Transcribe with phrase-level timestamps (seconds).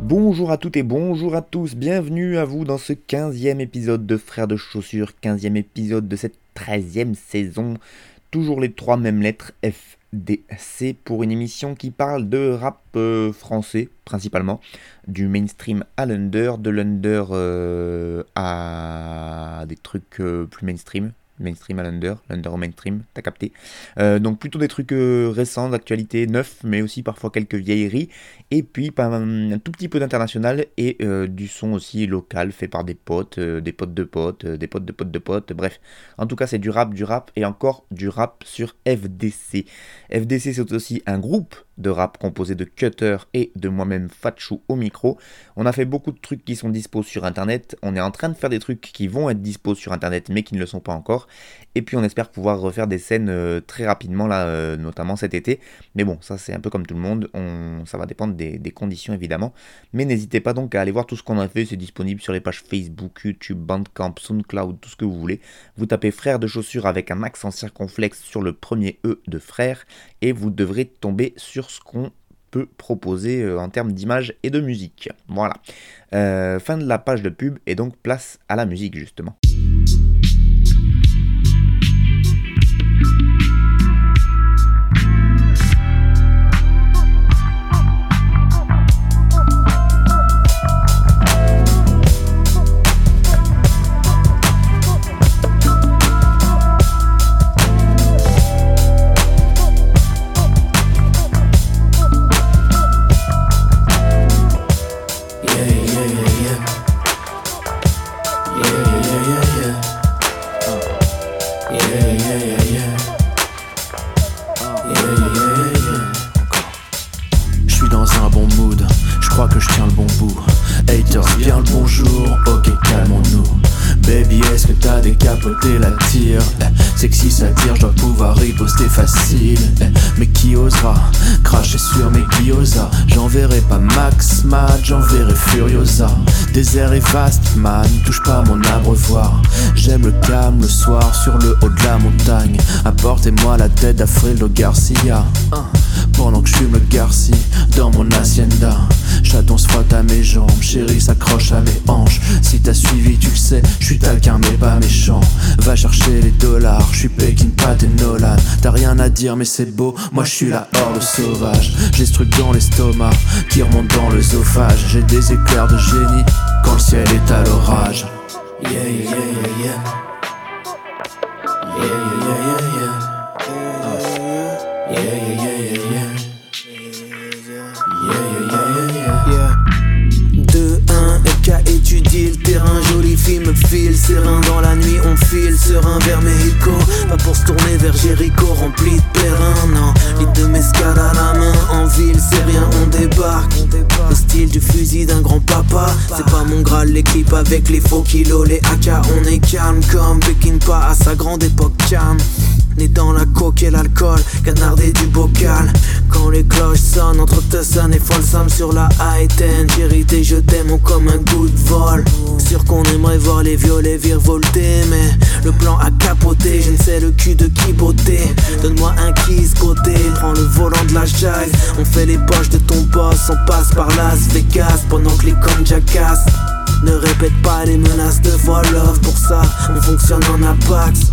[0.00, 4.16] Bonjour à toutes et bonjour à tous, bienvenue à vous dans ce 15e épisode de
[4.16, 7.74] Frères de Chaussures, 15e épisode de cette 13e saison.
[8.30, 13.88] Toujours les trois mêmes lettres, FDC, pour une émission qui parle de rap euh, français
[14.04, 14.60] principalement,
[15.08, 21.82] du mainstream à l'under, de l'under euh, à des trucs euh, plus mainstream, mainstream à
[21.82, 23.52] l'under, l'under au mainstream, t'as capté.
[23.98, 28.08] Euh, donc plutôt des trucs euh, récents, d'actualité, neufs, mais aussi parfois quelques vieilleries,
[28.50, 32.84] et puis un tout petit peu d'international et euh, du son aussi local fait par
[32.84, 35.80] des potes, des potes de potes, des potes de potes de potes, bref.
[36.18, 39.66] En tout cas c'est du rap, du rap et encore du rap sur FDC.
[40.10, 44.76] FDC c'est aussi un groupe de rap composé de Cutter et de moi-même Fatchou au
[44.76, 45.18] micro.
[45.56, 48.28] On a fait beaucoup de trucs qui sont dispo sur internet, on est en train
[48.28, 50.80] de faire des trucs qui vont être dispo sur internet mais qui ne le sont
[50.80, 51.26] pas encore.
[51.74, 55.34] Et puis on espère pouvoir refaire des scènes euh, très rapidement là, euh, notamment cet
[55.34, 55.60] été.
[55.94, 58.58] Mais bon, ça c'est un peu comme tout le monde, on, ça va dépendre des,
[58.58, 59.52] des conditions évidemment.
[59.92, 62.32] Mais n'hésitez pas donc à aller voir tout ce qu'on a fait, c'est disponible sur
[62.32, 65.40] les pages Facebook, YouTube, Bandcamp, SoundCloud, tout ce que vous voulez.
[65.76, 69.84] Vous tapez frère de chaussures avec un accent circonflexe sur le premier E de frère
[70.20, 72.10] et vous devrez tomber sur ce qu'on
[72.50, 75.08] peut proposer euh, en termes d'image et de musique.
[75.28, 75.54] Voilà.
[76.14, 79.36] Euh, fin de la page de pub et donc place à la musique justement.
[133.06, 136.10] J'enverrai pas Max Mad, j'enverrai Furiosa.
[136.52, 139.40] Désert est vaste, man, touche pas mon abreuvoir.
[139.74, 142.56] J'aime le calme le soir sur le haut de la montagne.
[142.84, 145.24] Apportez-moi la tête d'Afrildo Garcia.
[146.22, 147.32] Pendant que je fume le Garci
[147.76, 148.78] dans mon hacienda.
[149.24, 152.20] Chaton se frotte à mes jambes, chérie s'accroche à mes hanches.
[152.42, 155.20] Si t'as suivi, tu le sais, je suis taquin mais pas méchant.
[155.58, 158.36] Va chercher les dollars, je suis Pekin, Pat et Nolan.
[158.60, 161.74] T'as rien à dire, mais c'est beau, moi je suis la horde sauvage.
[161.92, 163.10] J'ai ce truc dans l'estomac
[163.50, 164.78] qui remonte dans l'œsophage.
[164.92, 166.24] J'ai des éclairs de génie
[166.64, 168.06] quand le ciel est à l'orage.
[168.62, 169.10] Yeah, yeah.
[169.10, 169.82] Yeah, yeah, yeah, yeah, yeah.
[171.80, 173.01] Yeah,
[183.72, 186.72] file, serein dans la nuit on file, serein vers Mexico,
[187.08, 191.38] pas pour se tourner vers Jericho, rempli de périn, non, litre de mescade à la
[191.38, 193.54] main, en ville c'est rien, on débarque,
[194.10, 198.02] le style du fusil d'un grand papa, c'est pas mon graal, l'équipe avec les faux
[198.02, 202.18] kilos, les AK, on est calme comme Pekin pas à sa grande époque calme.
[202.78, 205.72] Né dans la coque et l'alcool, canardé du bocal.
[206.08, 210.78] Quand les cloches sonnent entre Tusson et Folsam sur la high ten, j'hérité, je t'aime
[210.80, 212.04] comme un goût de vol.
[212.38, 215.10] Sûr qu'on aimerait voir les violets virevolter, mais
[215.44, 218.20] le plan a capoté, je ne sais le cul de qui beauté.
[218.62, 221.48] Donne-moi un kiss côté, prends le volant de la jag.
[221.78, 225.32] On fait les poches de ton boss, on passe par Las Vegas pendant que les
[225.32, 226.26] connes jacassent.
[226.84, 231.12] Ne répète pas les menaces de vol love, pour ça on fonctionne en apax.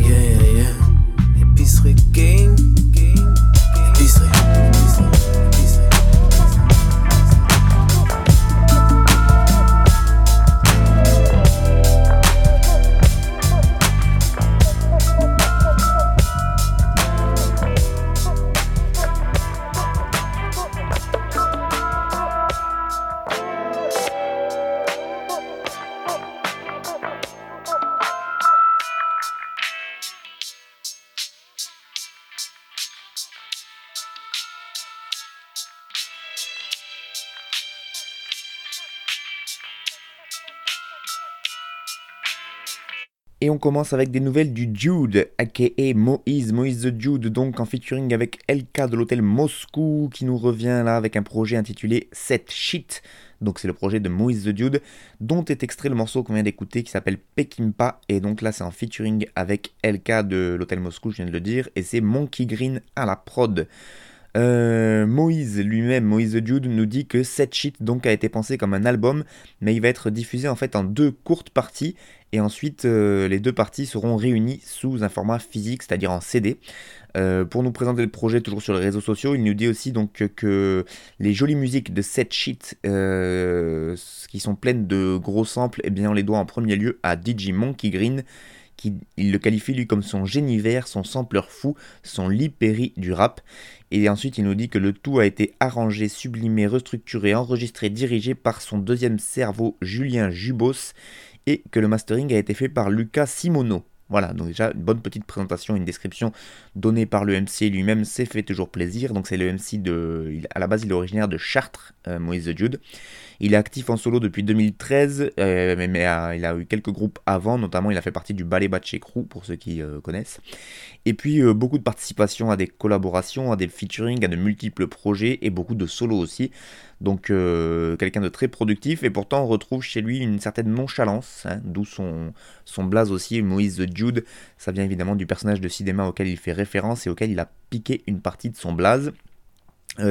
[43.43, 45.65] Et on commence avec des nouvelles du Jude, aka
[45.95, 50.83] Moïse, Moïse the Jude, donc en featuring avec LK de l'hôtel Moscou, qui nous revient
[50.85, 53.01] là avec un projet intitulé Set Shit.
[53.41, 54.83] Donc c'est le projet de Moïse the Dude,
[55.21, 57.99] dont est extrait le morceau qu'on vient d'écouter qui s'appelle Pekimpa.
[58.09, 61.41] Et donc là c'est en featuring avec LK de l'hôtel Moscou, je viens de le
[61.41, 63.67] dire, et c'est Monkey Green à la prod.
[64.37, 68.57] Euh, Moïse lui-même, Moïse the Dude, nous dit que cette shit donc a été pensé
[68.57, 69.23] comme un album,
[69.59, 71.95] mais il va être diffusé en fait en deux courtes parties,
[72.31, 76.59] et ensuite euh, les deux parties seront réunies sous un format physique, c'est-à-dire en CD.
[77.17, 79.91] Euh, pour nous présenter le projet toujours sur les réseaux sociaux, il nous dit aussi
[79.91, 80.85] donc que
[81.19, 86.13] les jolies musiques de cette shit, qui sont pleines de gros samples, eh bien on
[86.13, 88.23] les doit en premier lieu à DJ Monkey Green
[89.17, 93.41] il le qualifie lui comme son génie vert, son sampleur fou, son lipéry du rap.
[93.91, 98.35] Et ensuite il nous dit que le tout a été arrangé, sublimé, restructuré, enregistré, dirigé
[98.35, 100.93] par son deuxième cerveau Julien Jubos
[101.47, 103.83] et que le mastering a été fait par Lucas Simono.
[104.11, 106.33] Voilà, donc déjà une bonne petite présentation, une description
[106.75, 109.13] donnée par le MC lui-même, c'est fait toujours plaisir.
[109.13, 112.45] Donc c'est le MC de, à la base il est originaire de Chartres, euh, Moïse
[112.45, 112.81] the Jude.
[113.39, 116.01] Il est actif en solo depuis 2013, euh, mais,
[116.37, 119.23] il a eu quelques groupes avant, notamment il a fait partie du Ballet Batché Crew,
[119.27, 120.41] pour ceux qui euh, connaissent.
[121.05, 125.39] Et puis beaucoup de participation à des collaborations, à des featuring, à de multiples projets,
[125.41, 126.51] et beaucoup de solos aussi.
[127.01, 127.33] Donc
[127.97, 131.83] quelqu'un de très productif, et pourtant on retrouve chez lui une certaine nonchalance, hein, d'où
[131.83, 132.33] son,
[132.63, 134.23] son blaze aussi, Moïse the Jude.
[134.57, 137.49] Ça vient évidemment du personnage de cinéma auquel il fait référence et auquel il a
[137.69, 139.11] piqué une partie de son blaze.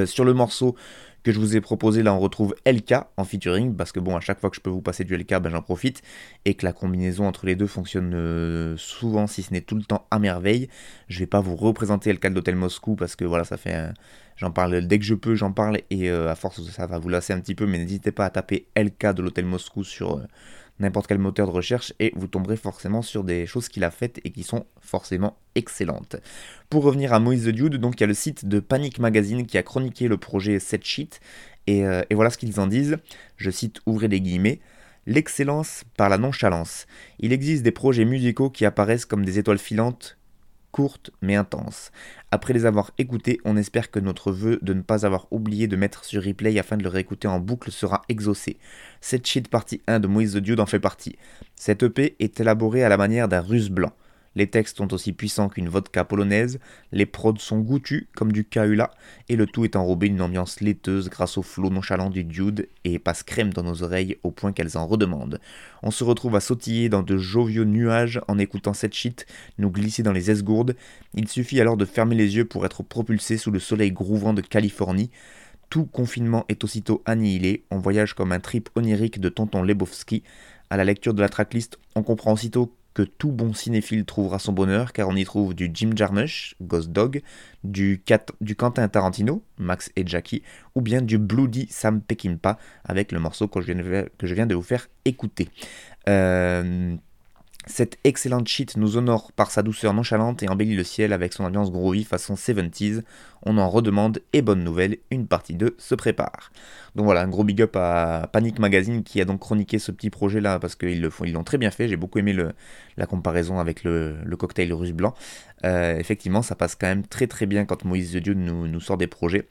[0.05, 0.75] sur le morceau,
[1.23, 2.03] que je vous ai proposé.
[2.03, 4.69] Là, on retrouve LK en featuring, parce que bon, à chaque fois que je peux
[4.69, 6.01] vous passer du LK, ben, j'en profite,
[6.45, 9.83] et que la combinaison entre les deux fonctionne euh, souvent, si ce n'est tout le
[9.83, 10.69] temps, à merveille.
[11.07, 13.91] Je vais pas vous représenter LK de l'hôtel Moscou, parce que voilà, ça fait...
[14.41, 17.09] J'en parle dès que je peux, j'en parle, et euh, à force, ça va vous
[17.09, 20.17] lasser un petit peu, mais n'hésitez pas à taper LK de l'hôtel Moscou sur...
[20.17, 20.23] Euh,
[20.79, 24.19] n'importe quel moteur de recherche et vous tomberez forcément sur des choses qu'il a faites
[24.23, 26.15] et qui sont forcément excellentes.
[26.71, 29.45] Pour revenir à Moïse the Dude, donc il y a le site de Panic Magazine
[29.45, 31.19] qui a chroniqué le projet Set Sheet
[31.67, 32.97] et, euh, et voilà ce qu'ils en disent.
[33.37, 34.59] Je cite, ouvrez les guillemets.
[35.05, 36.87] L'excellence par la nonchalance.
[37.19, 40.17] Il existe des projets musicaux qui apparaissent comme des étoiles filantes
[40.71, 41.91] courte mais intense.
[42.31, 45.75] Après les avoir écoutés, on espère que notre vœu de ne pas avoir oublié de
[45.75, 48.57] mettre sur replay afin de le réécouter en boucle sera exaucé.
[49.01, 51.17] Cette shit partie 1 de Moïse the Dude en fait partie.
[51.55, 53.91] Cette EP est élaborée à la manière d'un russe blanc.
[54.35, 56.59] Les textes sont aussi puissants qu'une vodka polonaise,
[56.93, 58.91] les prods sont goûtus comme du Kahula,
[59.27, 62.97] et le tout est enrobé d'une ambiance laiteuse grâce au flot nonchalant du dude et
[62.97, 65.41] passe crème dans nos oreilles au point qu'elles en redemandent.
[65.83, 69.25] On se retrouve à sautiller dans de joviaux nuages en écoutant cette shit
[69.57, 70.75] nous glisser dans les esgourdes.
[71.13, 74.41] Il suffit alors de fermer les yeux pour être propulsé sous le soleil grouvant de
[74.41, 75.11] Californie.
[75.69, 80.23] Tout confinement est aussitôt annihilé, on voyage comme un trip onirique de Tonton Lebowski.
[80.69, 84.53] À la lecture de la tracklist, on comprend aussitôt que tout bon cinéphile trouvera son
[84.53, 87.21] bonheur, car on y trouve du Jim Jarmusch, Ghost Dog,
[87.63, 88.03] du,
[88.57, 90.43] Quentin Tarantino, Max et Jackie,
[90.75, 94.33] ou bien du Bloody Sam Peckinpah, avec le morceau que je viens de, que je
[94.33, 95.49] viens de vous faire écouter.
[96.09, 96.95] Euh,
[97.67, 101.43] cette excellente shit nous honore par sa douceur nonchalante et embellit le ciel avec son
[101.43, 103.03] ambiance groovy façon 70s.
[103.43, 106.51] On en redemande et bonne nouvelle, une partie 2 se prépare.
[106.95, 110.09] Donc voilà, un gros big up à Panic Magazine qui a donc chroniqué ce petit
[110.09, 111.87] projet là parce qu'ils ils l'ont très bien fait.
[111.87, 112.35] J'ai beaucoup aimé
[112.97, 115.13] la comparaison avec le, cocktail russe blanc.
[115.63, 118.97] Euh, effectivement, ça passe quand même très très bien quand Moïse the Dieu nous sort
[118.97, 119.47] des projets.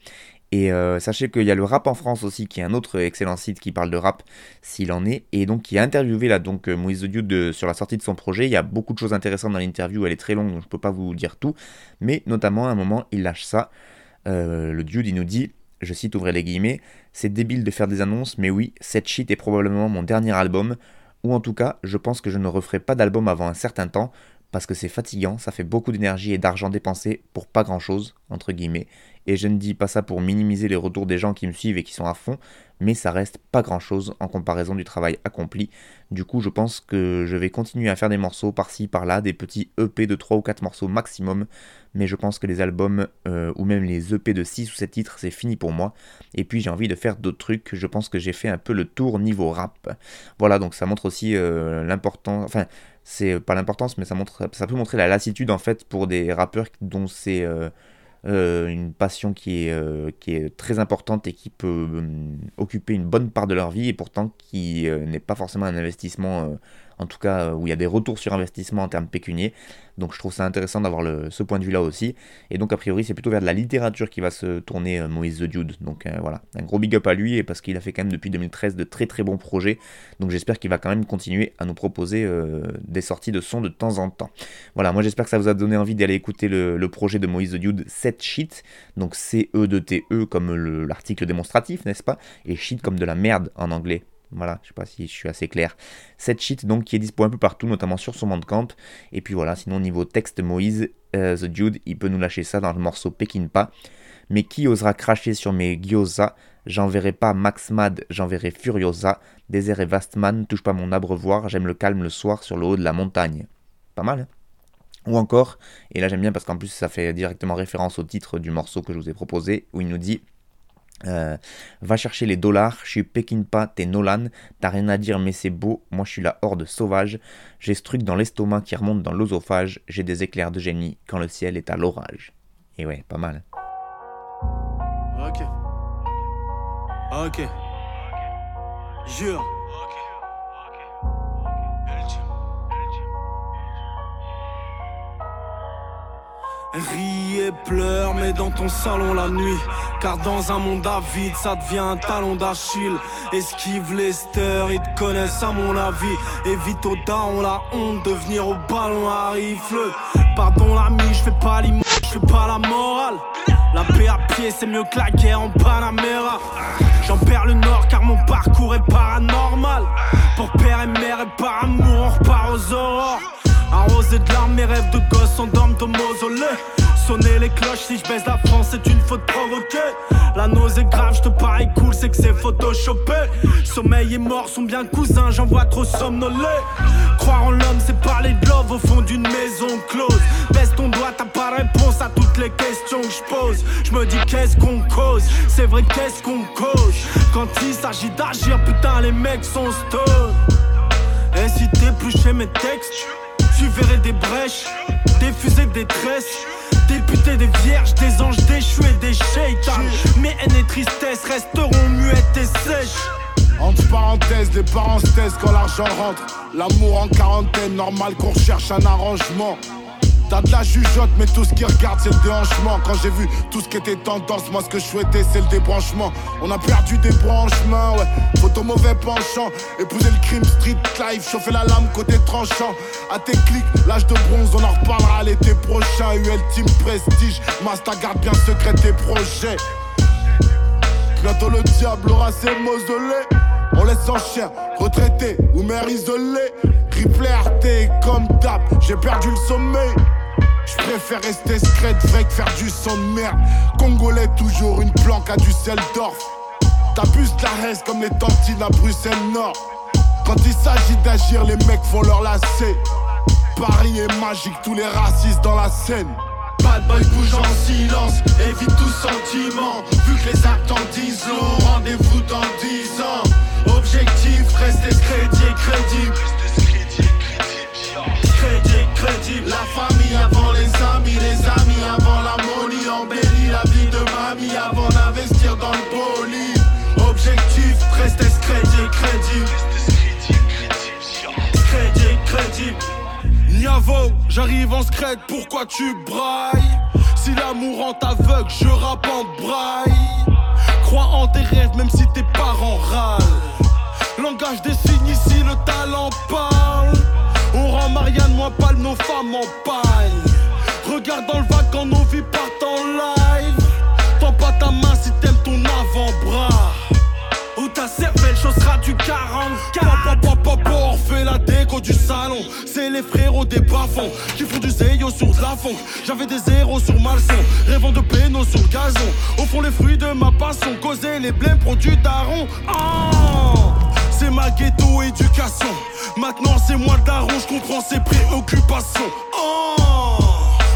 [0.51, 2.99] Et euh, sachez qu'il y a le Rap en France aussi, qui est un autre
[2.99, 4.21] excellent site qui parle de rap,
[4.61, 7.73] s'il en est, et donc qui a interviewé là donc euh, Moïse Dude sur la
[7.73, 8.47] sortie de son projet.
[8.47, 10.65] Il y a beaucoup de choses intéressantes dans l'interview, elle est très longue, donc je
[10.65, 11.55] ne peux pas vous dire tout,
[12.01, 13.71] mais notamment à un moment il lâche ça.
[14.27, 16.81] Euh, le Dude il nous dit, je cite ouvrez les guillemets,
[17.13, 20.75] c'est débile de faire des annonces, mais oui, cette shit est probablement mon dernier album,
[21.23, 23.87] ou en tout cas, je pense que je ne referai pas d'album avant un certain
[23.87, 24.11] temps,
[24.51, 28.15] parce que c'est fatigant, ça fait beaucoup d'énergie et d'argent dépensé pour pas grand chose,
[28.29, 28.87] entre guillemets,
[29.27, 31.77] et je ne dis pas ça pour minimiser les retours des gens qui me suivent
[31.77, 32.37] et qui sont à fond,
[32.79, 35.69] mais ça reste pas grand chose en comparaison du travail accompli.
[36.09, 39.33] Du coup, je pense que je vais continuer à faire des morceaux par-ci, par-là, des
[39.33, 41.45] petits EP de 3 ou 4 morceaux maximum,
[41.93, 44.89] mais je pense que les albums euh, ou même les EP de 6 ou 7
[44.89, 45.93] titres, c'est fini pour moi.
[46.33, 48.73] Et puis j'ai envie de faire d'autres trucs, je pense que j'ai fait un peu
[48.73, 49.95] le tour niveau rap.
[50.39, 52.65] Voilà, donc ça montre aussi euh, l'importance, enfin,
[53.03, 56.33] c'est pas l'importance, mais ça, montre, ça peut montrer la lassitude en fait pour des
[56.33, 57.43] rappeurs dont c'est.
[57.43, 57.69] Euh,
[58.27, 60.11] euh, une passion qui est, euh,
[60.55, 64.31] très importante et qui peut euh, occuper une bonne part de leur vie et pourtant
[64.37, 66.57] qui n'est pas forcément un investissement
[66.97, 69.53] en tout cas euh, où il y a des retours sur investissement en termes pécuniers.
[69.97, 72.15] Donc je trouve ça intéressant d'avoir ce point de vue là aussi.
[72.49, 75.07] Et donc a priori c'est plutôt vers de la littérature qui va se tourner euh,
[75.07, 75.75] Moïse The Dude.
[75.81, 78.03] Donc euh, voilà, un gros big up à lui et parce qu'il a fait quand
[78.03, 79.77] même depuis 2013 de très très bons projets.
[80.19, 82.27] Donc j'espère qu'il va quand même continuer à nous proposer
[82.87, 84.29] des sorties de son de temps en temps.
[84.75, 87.51] Voilà, moi j'espère que ça vous a donné envie d'aller écouter le, projet de Moïse
[87.51, 88.63] The Dude, 7 Shit.
[88.97, 90.55] Donc C-E-D-T-E e comme
[90.85, 92.17] l'article démonstratif, n'est-ce pas?
[92.45, 94.03] Et shit comme de la merde en anglais.
[94.31, 95.75] Voilà, je sais pas si je suis assez clair.
[96.17, 98.69] Cette sheet donc qui est dispo un peu partout, notamment sur son bandcamp.
[99.11, 102.59] Et puis voilà, sinon niveau texte Moïse, euh, The Dude, il peut nous lâcher ça
[102.59, 103.71] dans le morceau Pekinpa.
[104.29, 106.35] Mais qui osera cracher sur mes gyoza?
[106.65, 109.19] J'enverrai pas Max Mad, j'enverrai Furiosa.
[109.49, 112.77] Désert et Vastman, touche pas mon abreuvoir, j'aime le calme le soir sur le haut
[112.77, 113.47] de la montagne.
[113.95, 114.27] Pas mal, hein
[115.07, 115.57] ou encore,
[115.91, 118.81] et là j'aime bien parce qu'en plus ça fait directement référence au titre du morceau
[118.81, 120.21] que je vous ai proposé, où il nous dit
[121.05, 121.37] euh,
[121.81, 124.25] va chercher les dollars, je suis Pekinpa, t'es Nolan,
[124.59, 127.19] t'as rien à dire mais c'est beau, moi je suis la horde sauvage,
[127.59, 131.19] j'ai ce truc dans l'estomac qui remonte dans l'osophage, j'ai des éclairs de génie quand
[131.19, 132.33] le ciel est à l'orage.
[132.77, 133.43] Et ouais, pas mal.
[135.19, 135.41] Ok.
[137.11, 137.41] Ok.
[139.17, 139.60] Jure.
[146.73, 149.59] Rie et pleure, mais dans ton salon la nuit.
[149.99, 152.95] Car dans un monde avide, ça devient un talon d'Achille.
[153.33, 154.11] Esquive les
[154.71, 156.15] ils te connaissent à mon avis.
[156.45, 159.91] Évite au down la honte de venir au ballon à rifle.
[160.37, 163.15] Pardon l'ami, je fais pas l'image, je fais pas la morale.
[163.73, 166.39] La paix à pied, c'est mieux que la guerre en Panamera.
[167.05, 169.83] J'en perds le nord car mon parcours est paranormal.
[170.37, 173.40] Pour père et mère et par amour, on repart aux aurores.
[173.71, 176.57] Arrosé de larmes, mes rêves de gosse s'endorment au mausolée.
[177.07, 179.77] Sonner les cloches, si je baisse la France, c'est une faute provoquée.
[180.35, 183.13] La nausée grave, je te parie cool, c'est que c'est photoshopé.
[183.63, 186.35] Sommeil et mort sont bien cousins, j'en vois trop somnolé.
[187.17, 190.21] Croire en l'homme, c'est parler de love au fond d'une maison close.
[190.53, 193.65] Baisse ton doigt, t'as pas réponse à toutes les questions que je pose.
[193.83, 196.95] Je me dis qu'est-ce qu'on cause, c'est vrai qu'est-ce qu'on cause?
[197.33, 200.33] Quand il s'agit d'agir, putain, les mecs sont stone.
[201.35, 203.07] Et si t'épluchais mes textes,
[203.61, 204.65] tu verrais des brèches,
[205.19, 206.25] des fusées de détresse.
[206.87, 209.85] Députés des vierges, des anges déchus des shaitans.
[210.17, 212.97] Mes haines et tristesses resteront muettes et sèches.
[213.59, 215.05] Entre parenthèses, les parents se
[215.39, 216.25] quand l'argent rentre.
[216.55, 219.57] L'amour en quarantaine, normal qu'on cherche un arrangement.
[220.31, 222.79] T'as de la jugeote, mais tout ce qui regarde, c'est le déhanchement.
[222.85, 225.47] Quand j'ai vu tout ce qui était tendance, moi ce que je souhaitais, c'est le
[225.47, 226.13] débranchement.
[226.41, 228.05] On a perdu des branchements, ouais.
[228.39, 229.51] Photo mauvais penchant.
[229.77, 232.73] Épouser le crime, street life, chauffer la lame côté tranchant.
[233.13, 236.13] À tes clics, l'âge de bronze, on en reparlera l'été prochain.
[236.15, 239.57] UL Team Prestige, Master garde bien secret tes projets.
[241.23, 243.27] Bientôt le diable aura ses mausolées.
[243.73, 246.53] On laisse en chien, retraité ou mère isolée.
[246.89, 249.89] Triple RT comme tap, j'ai perdu le sommeil.
[250.71, 253.37] Je préfère rester secret vrai que faire du son de merde.
[253.77, 256.17] Congolais, toujours une planque à du Seldorf.
[256.95, 259.53] T'abuses de la reste comme les tantines à Bruxelles Nord.
[260.25, 262.77] Quand il s'agit d'agir, les mecs font leur lacet.
[263.57, 266.07] Paris est magique, tous les racistes dans la scène.
[266.63, 269.83] Bad boy bouge en silence, évite tout sentiment.
[270.05, 273.75] Vu que les actes en disent long, rendez-vous dans 10 ans.
[273.77, 276.15] Objectif, rester crédit et crédible.
[279.03, 282.87] La famille avant les amis, les amis avant la money.
[282.87, 286.61] Embellit la vie de mamie avant d'investir dans le bolide.
[287.09, 289.49] Objectif, rester crédit, crédible.
[291.67, 292.77] Crédit, crédible.
[293.49, 296.79] Niavo, j'arrive en scred, pourquoi tu brailles?
[297.15, 299.97] Si l'amour en t'aveugle, je rappe en braille
[300.83, 303.21] Crois en tes rêves même si tes parents râlent
[304.21, 307.00] Langage des signes ici, le talent parle
[308.01, 310.11] Marianne moins pâle, nos femmes en paille.
[310.91, 313.65] Regarde dans le quand nos vies partent en live.
[314.19, 316.73] Tends pas ta main si t'aimes ton avant-bras.
[317.57, 320.17] Ou ta cervelle chaussera du 44
[320.73, 322.41] on fait la déco du salon.
[322.65, 323.87] C'est les frérots des bas
[324.35, 325.55] Qui font du zéyo sur la
[326.03, 327.35] J'avais des zéros sur malson
[327.67, 329.11] Rêvant de péno sur gazon.
[329.37, 332.47] Au fond les fruits de ma passion Causer les blêmes produits daron.
[332.67, 335.73] Oh c'est ma ghetto éducation.
[336.17, 339.09] Maintenant c'est moi daron, je comprends ses préoccupations.
[339.35, 339.75] Oh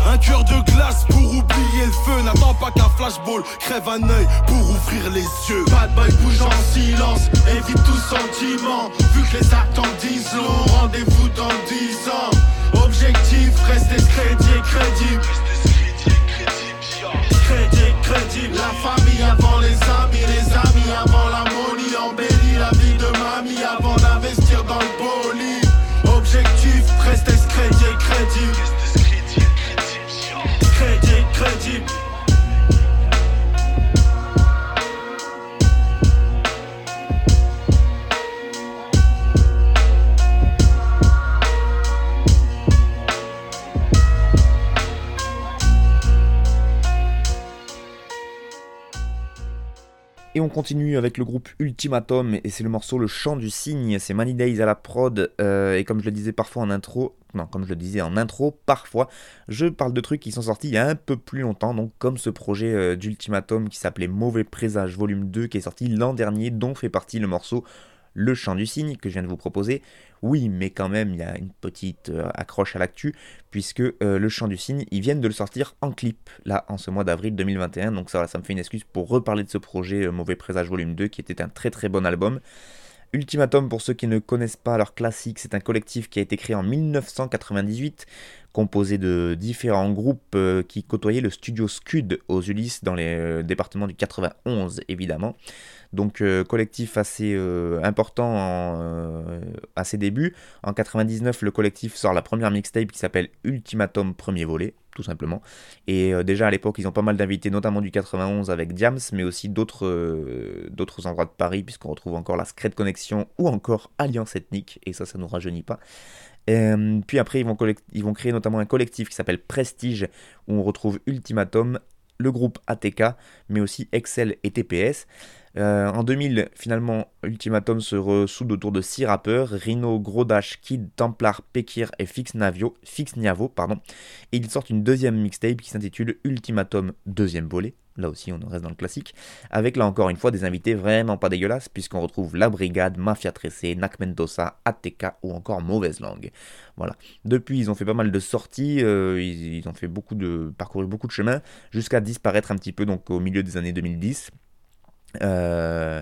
[0.08, 2.22] un cœur de glace pour oublier le feu.
[2.24, 5.66] N'attends pas qu'un flashball crève un œil pour ouvrir les yeux.
[5.70, 8.90] Bad boy bouge en silence, évite tout sentiment.
[9.14, 12.84] Vu que les actes en disent long, rendez-vous dans 10 ans.
[12.84, 15.22] Objectif, rester crédit et crédible.
[17.46, 18.56] Crédit, crédible.
[18.56, 21.45] La famille avant les amis, les amis avant la
[50.38, 54.00] Et on continue avec le groupe Ultimatum et c'est le morceau Le Chant du Cygne,
[54.00, 57.16] c'est Money Days à la prod euh, et comme je le disais parfois en intro,
[57.34, 59.08] non comme je le disais en intro, parfois
[59.48, 61.94] je parle de trucs qui sont sortis il y a un peu plus longtemps, donc
[62.00, 66.14] comme ce projet euh, d'Ultimatum qui s'appelait Mauvais Présage Volume 2 qui est sorti l'an
[66.14, 67.64] dernier dont fait partie le morceau
[68.16, 69.84] le chant du cygne que je viens de vous proposer.
[70.24, 73.14] Oui, mais quand même, il y a une petite euh, accroche à l'actu,
[73.52, 76.78] puisque euh, le chant du cygne, ils viennent de le sortir en clip, là, en
[76.78, 77.92] ce mois d'avril 2021.
[77.92, 80.68] Donc ça, ça me fait une excuse pour reparler de ce projet euh, Mauvais Présage
[80.68, 82.40] Volume 2, qui était un très très bon album.
[83.14, 86.38] Ultimatum, pour ceux qui ne connaissent pas leur classique, c'est un collectif qui a été
[86.38, 88.08] créé en 1998,
[88.56, 90.38] composé de différents groupes
[90.70, 95.36] qui côtoyaient le studio Scud aux Ulysses dans les départements du 91 évidemment.
[95.96, 99.40] Donc euh, collectif assez euh, important euh,
[99.76, 100.36] à ses débuts.
[100.62, 105.42] En 99, le collectif sort la première mixtape qui s'appelle Ultimatum Premier Volet, tout simplement.
[105.88, 109.24] Et déjà à l'époque, ils ont pas mal d'invités, notamment du 91 avec Diams, mais
[109.24, 109.88] aussi d'autres
[111.06, 115.06] endroits de Paris, puisqu'on retrouve encore la Secret Connection ou encore Alliance Ethnique, et ça,
[115.06, 115.80] ça nous rajeunit pas.
[116.48, 120.08] Puis après, ils vont, créer notamment un collectif qui s'appelle Prestige,
[120.48, 121.80] où on retrouve Ultimatum,
[122.18, 123.04] le groupe ATK,
[123.50, 125.08] mais aussi Excel et TPS.
[125.58, 131.42] Euh, en 2000, finalement, Ultimatum se ressoude autour de 6 rappeurs, Rhino, Grodash, Kid, Templar,
[131.42, 132.76] Pekir et Fix, Navio.
[133.56, 133.80] Pardon.
[134.32, 137.74] Et ils sortent une deuxième mixtape qui s'intitule Ultimatum deuxième volet.
[137.98, 139.16] Là aussi, on reste dans le classique.
[139.50, 143.32] Avec là encore une fois des invités vraiment pas dégueulasses, puisqu'on retrouve La Brigade, Mafia
[143.32, 146.32] Tressé, Nak Mendoza, ATK ou encore Mauvaise Langue.
[146.76, 146.98] Voilà.
[147.24, 150.54] Depuis, ils ont fait pas mal de sorties, euh, ils, ils, ont fait beaucoup de,
[150.58, 154.32] parcouru beaucoup de chemins, jusqu'à disparaître un petit peu donc au milieu des années 2010.
[155.22, 156.02] Euh,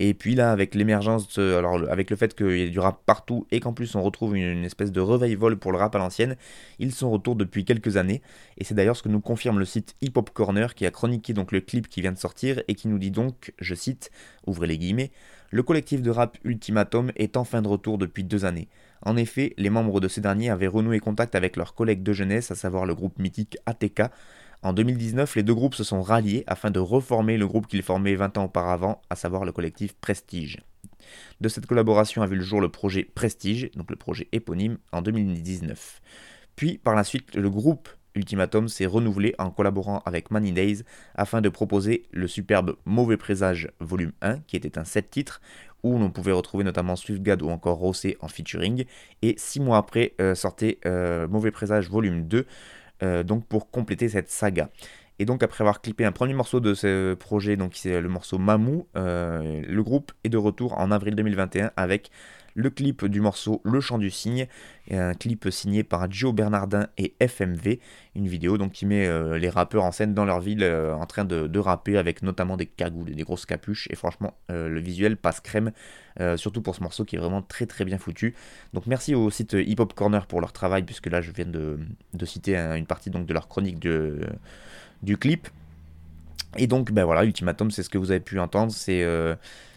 [0.00, 3.46] et puis là, avec l'émergence, alors avec le fait qu'il y ait du rap partout
[3.52, 6.36] et qu'en plus on retrouve une, espèce de revival pour le rap à l'ancienne,
[6.80, 8.20] ils sont retour depuis quelques années.
[8.58, 11.32] Et c'est d'ailleurs ce que nous confirme le site Hip Hop Corner qui a chroniqué
[11.32, 14.10] donc le clip qui vient de sortir et qui nous dit donc, je cite,
[14.48, 15.12] ouvrez les guillemets,
[15.52, 18.66] le collectif de rap Ultimatum est enfin de retour depuis deux années.
[19.02, 22.50] En effet, les membres de ces derniers avaient renoué contact avec leurs collègues de jeunesse,
[22.50, 24.02] à savoir le groupe mythique ATK,
[24.64, 28.14] en 2019, les deux groupes se sont ralliés afin de reformer le groupe qu'ils formaient
[28.14, 30.58] 20 ans auparavant, à savoir le collectif Prestige.
[31.40, 35.02] De cette collaboration a vu le jour le projet Prestige, donc le projet éponyme, en
[35.02, 36.00] 2019.
[36.56, 40.82] Puis, par la suite, le groupe Ultimatum s'est renouvelé en collaborant avec Money Days
[41.14, 45.40] afin de proposer le superbe Mauvais Présage Volume 1, qui était un 7 titres,
[45.82, 48.84] où l'on pouvait retrouver notamment Swiftgad ou encore Rossé en featuring.
[49.22, 52.44] Et six mois après euh, sortait euh, Mauvais Présage Volume 2, euh,
[53.02, 54.70] donc pour compléter cette saga.
[55.18, 58.38] Et donc après avoir clippé un premier morceau de ce projet, donc c'est le morceau
[58.38, 62.10] Mamou, euh, le groupe est de retour en avril 2021 avec
[62.54, 64.46] le clip du morceau Le Chant du Cygne,
[64.90, 67.80] un clip signé par Joe Bernardin et FMV,
[68.14, 71.06] une vidéo donc qui met euh, les rappeurs en scène dans leur ville euh, en
[71.06, 74.80] train de, rapper avec notamment des cagoules et des grosses capuches et franchement euh, le
[74.80, 75.72] visuel passe crème
[76.36, 78.36] surtout pour ce morceau qui est vraiment très très bien foutu.
[78.72, 81.78] Donc merci au site Hip Hop Corner pour leur travail puisque là je viens de,
[82.24, 85.48] citer une partie donc de leur chronique du clip.
[86.56, 89.04] Et donc ben voilà, Ultimatum c'est ce que vous avez pu entendre, c'est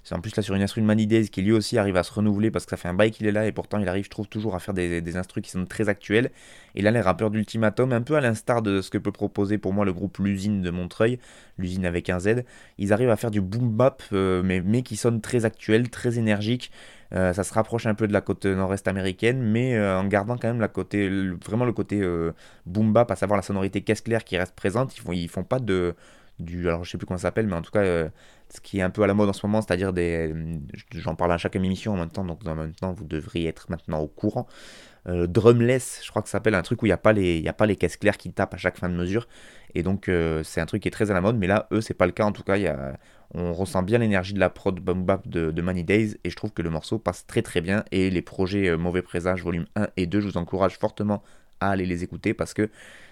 [0.07, 2.03] c'est en plus là sur une instru de Many Days qui lui aussi arrive à
[2.03, 4.05] se renouveler parce que ça fait un bail qu'il est là et pourtant il arrive,
[4.05, 6.31] je trouve, toujours à faire des, des instrus qui sont très actuels.
[6.75, 9.73] Et là, les rappeurs d'Ultimatum, un peu à l'instar de ce que peut proposer pour
[9.73, 11.19] moi le groupe L'usine de Montreuil,
[11.57, 12.45] l'usine avec un Z,
[12.77, 16.17] ils arrivent à faire du boom bap, euh, mais, mais qui sonne très actuel, très
[16.17, 16.71] énergique.
[17.13, 20.37] Euh, ça se rapproche un peu de la côte nord-est américaine, mais euh, en gardant
[20.37, 21.09] quand même la côté,
[21.45, 22.01] vraiment le côté
[22.65, 24.95] boom bap, à savoir la sonorité caisse claire qui reste présente.
[24.95, 25.95] Ils font, ils font pas de
[26.39, 28.09] du alors je sais plus comment ça s'appelle mais en tout cas
[28.53, 30.33] ce qui est un peu à la mode en ce moment c'est-à-dire des
[30.95, 33.69] j'en parle à chaque émission en même temps donc en même temps vous devriez être
[33.69, 34.47] maintenant au courant.
[35.07, 37.47] Euh, drumless je crois que ça s'appelle un truc où il n'y a pas les
[37.47, 39.27] a pas les caisses claires qui tapent à chaque fin de mesure.
[39.75, 41.81] Et donc euh, c'est un truc qui est très à la mode mais là eux
[41.81, 42.25] c'est pas le cas.
[42.25, 42.57] En tout cas
[43.33, 46.35] on ressent bien l'énergie de la prod boom bap de, de Money Days et je
[46.35, 47.83] trouve que le morceau passe très très bien.
[47.91, 51.23] Et les projets Mauvais Présage volume 1 et 2 je vous encourage fortement
[51.59, 52.69] à aller les écouter parce que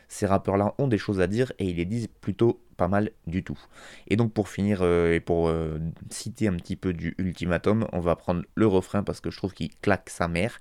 [0.08, 3.44] ces rappeurs-là ont des choses à dire et ils les disent plutôt pas mal du
[3.44, 3.60] tout.
[4.08, 8.00] Et donc pour finir euh, et pour euh, citer un petit peu du ultimatum, on
[8.00, 10.60] va prendre le refrain parce que je trouve qu'il claque sa mère,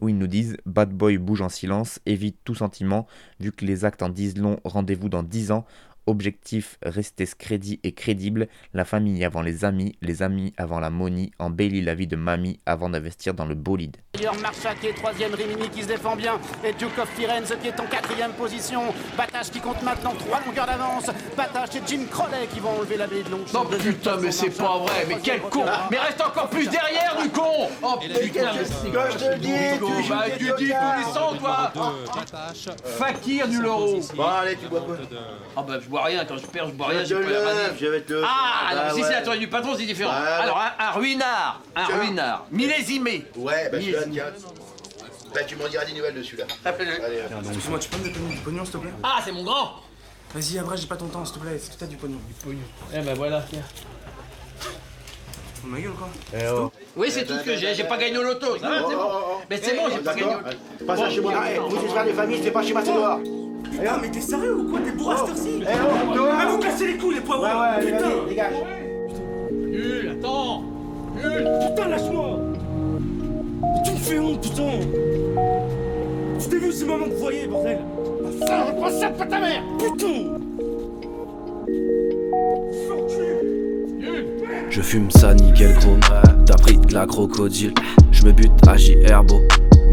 [0.00, 3.06] où ils nous disent Bad boy bouge en silence, évite tout sentiment,
[3.40, 5.64] vu que les actes en disent long, rendez-vous dans 10 ans,
[6.06, 8.48] Objectif, rester crédit et crédible.
[8.74, 11.30] La famille avant les amis, les amis avant la monie.
[11.38, 13.96] Embellit la vie de mamie avant d'investir dans le bolide.
[14.40, 16.38] Marchak troisième, Rimini qui se défend bien.
[16.64, 18.82] Et Duke of Firenze qui est en quatrième position.
[19.16, 21.10] Batache qui compte maintenant trois longueurs d'avance.
[21.36, 23.40] Batache et Jim Crowley qui vont enlever la baie de long.
[23.54, 27.28] Non putain, mais c'est pas vrai, mais quel con Mais reste encore plus derrière, du
[27.30, 31.72] con Oh putain, mais c'est je te dis, Bah tu dis tous les sons, toi
[32.98, 34.96] Fakir du loro Bon allez, tu bois quoi
[35.56, 37.54] Ah bah je bois rien, quand je perds, je bois rien, Je j'ai pas la
[37.54, 39.06] lève, je vais te le Ah, alors, si ouais.
[39.08, 40.10] c'est la toile du patron, c'est différent.
[40.10, 40.42] Ouais, ouais.
[40.42, 41.96] Alors, un, un ruinard, un Tiens.
[41.98, 43.26] ruinard, millésimé.
[43.36, 44.24] Ouais, bah celui-là, tiens.
[45.34, 46.44] Bah tu m'en diras des nouvelles de celui-là.
[47.44, 48.90] Excuse-moi, tu peux me donner du pognon, s'il te plaît?
[49.02, 49.74] Ah, c'est mon grand
[50.34, 51.56] Vas-y, après, j'ai pas ton temps, s'il te plaît.
[51.56, 52.18] Est-ce que t'as du pognon?
[52.26, 52.64] Du pognon.
[52.94, 53.60] Eh ben voilà, tiens.
[55.64, 56.08] Ma gueule, quoi.
[56.96, 59.10] Oui, c'est tout ce que j'ai, j'ai pas gagné au loto, ça va, c'est bon.
[59.48, 60.56] Mais c'est bon, j'ai pas gagné au loto.
[60.78, 61.32] C'est pas ça chez moi.
[61.54, 63.20] Eh, vous êtes des familles, c'est pas chez moi, c'est dehors.
[63.72, 66.24] Putain, mais t'es sérieux ou quoi T'es bourré à cette heure-ci Eh oh.
[66.38, 68.08] Ah, vous cassez les couilles, les poivrons Ouais, ouais, Putain.
[68.28, 68.52] dégage.
[69.52, 70.62] Nul, attends.
[71.16, 71.48] Nul.
[71.68, 72.38] Putain, lâche-moi.
[73.84, 74.72] Tu me fais honte, putain.
[76.40, 77.78] Tu t'es vu, c'est maman que vous voyez, bordel.
[78.46, 79.62] Ça, je prends ça de ta mère.
[79.78, 80.38] Putain.
[84.70, 86.00] Je fume ça nickel chrome,
[86.46, 87.74] t'as pris de la crocodile.
[88.10, 89.40] Je me bute à J Herbo,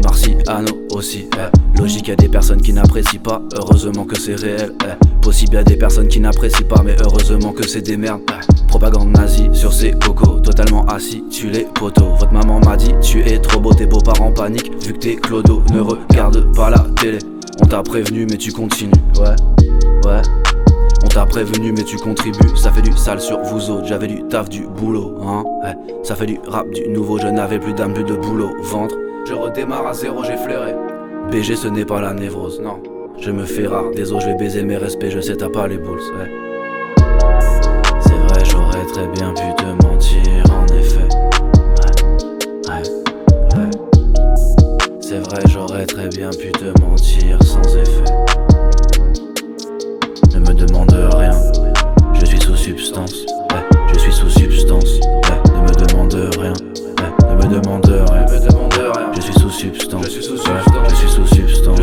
[0.02, 1.28] Marciano aussi.
[1.36, 1.78] eh.
[1.78, 4.74] Logique, y a des personnes qui n'apprécient pas, heureusement que c'est réel.
[4.84, 5.04] eh.
[5.22, 8.20] Possible, y a des personnes qui n'apprécient pas, mais heureusement que c'est des merdes.
[8.30, 8.66] eh.
[8.68, 12.14] Propagande nazie sur ces cocos, totalement assis, tu les poteaux.
[12.18, 15.62] Votre maman m'a dit, tu es trop beau, tes beaux-parents paniquent, vu que t'es clodo,
[15.72, 17.18] ne regarde pas la télé.
[17.62, 19.34] On t'a prévenu, mais tu continues, ouais,
[20.08, 20.22] ouais.
[21.02, 24.22] On t'a prévenu mais tu contribues, ça fait du sale sur vous autres, j'avais du
[24.28, 25.74] taf du boulot, hein ouais.
[26.04, 28.94] Ça fait du rap du nouveau, je n'avais plus d'âme, plus de boulot, ventre
[29.26, 30.74] Je redémarre à zéro, j'ai flairé
[31.30, 32.82] BG ce n'est pas la névrose, non.
[33.18, 35.78] Je me fais rare, désolé je vais baiser mes respects, je sais t'as pas les
[35.78, 36.00] boules,
[38.00, 38.44] C'est vrai.
[38.44, 41.08] J'aurais très bien pu te mentir en effet.
[45.00, 48.04] C'est vrai j'aurais très bien pu te mentir sans effet.
[50.34, 51.32] Ne me demande rien.
[52.14, 56.52] Je suis sous substance, ouais, je suis sous substance, ouais, ne me demande rien,
[57.50, 59.12] ouais, ne me demande rien, me demande rien.
[59.14, 61.80] Je suis sous substance, je suis sous substance, je suis sous substance,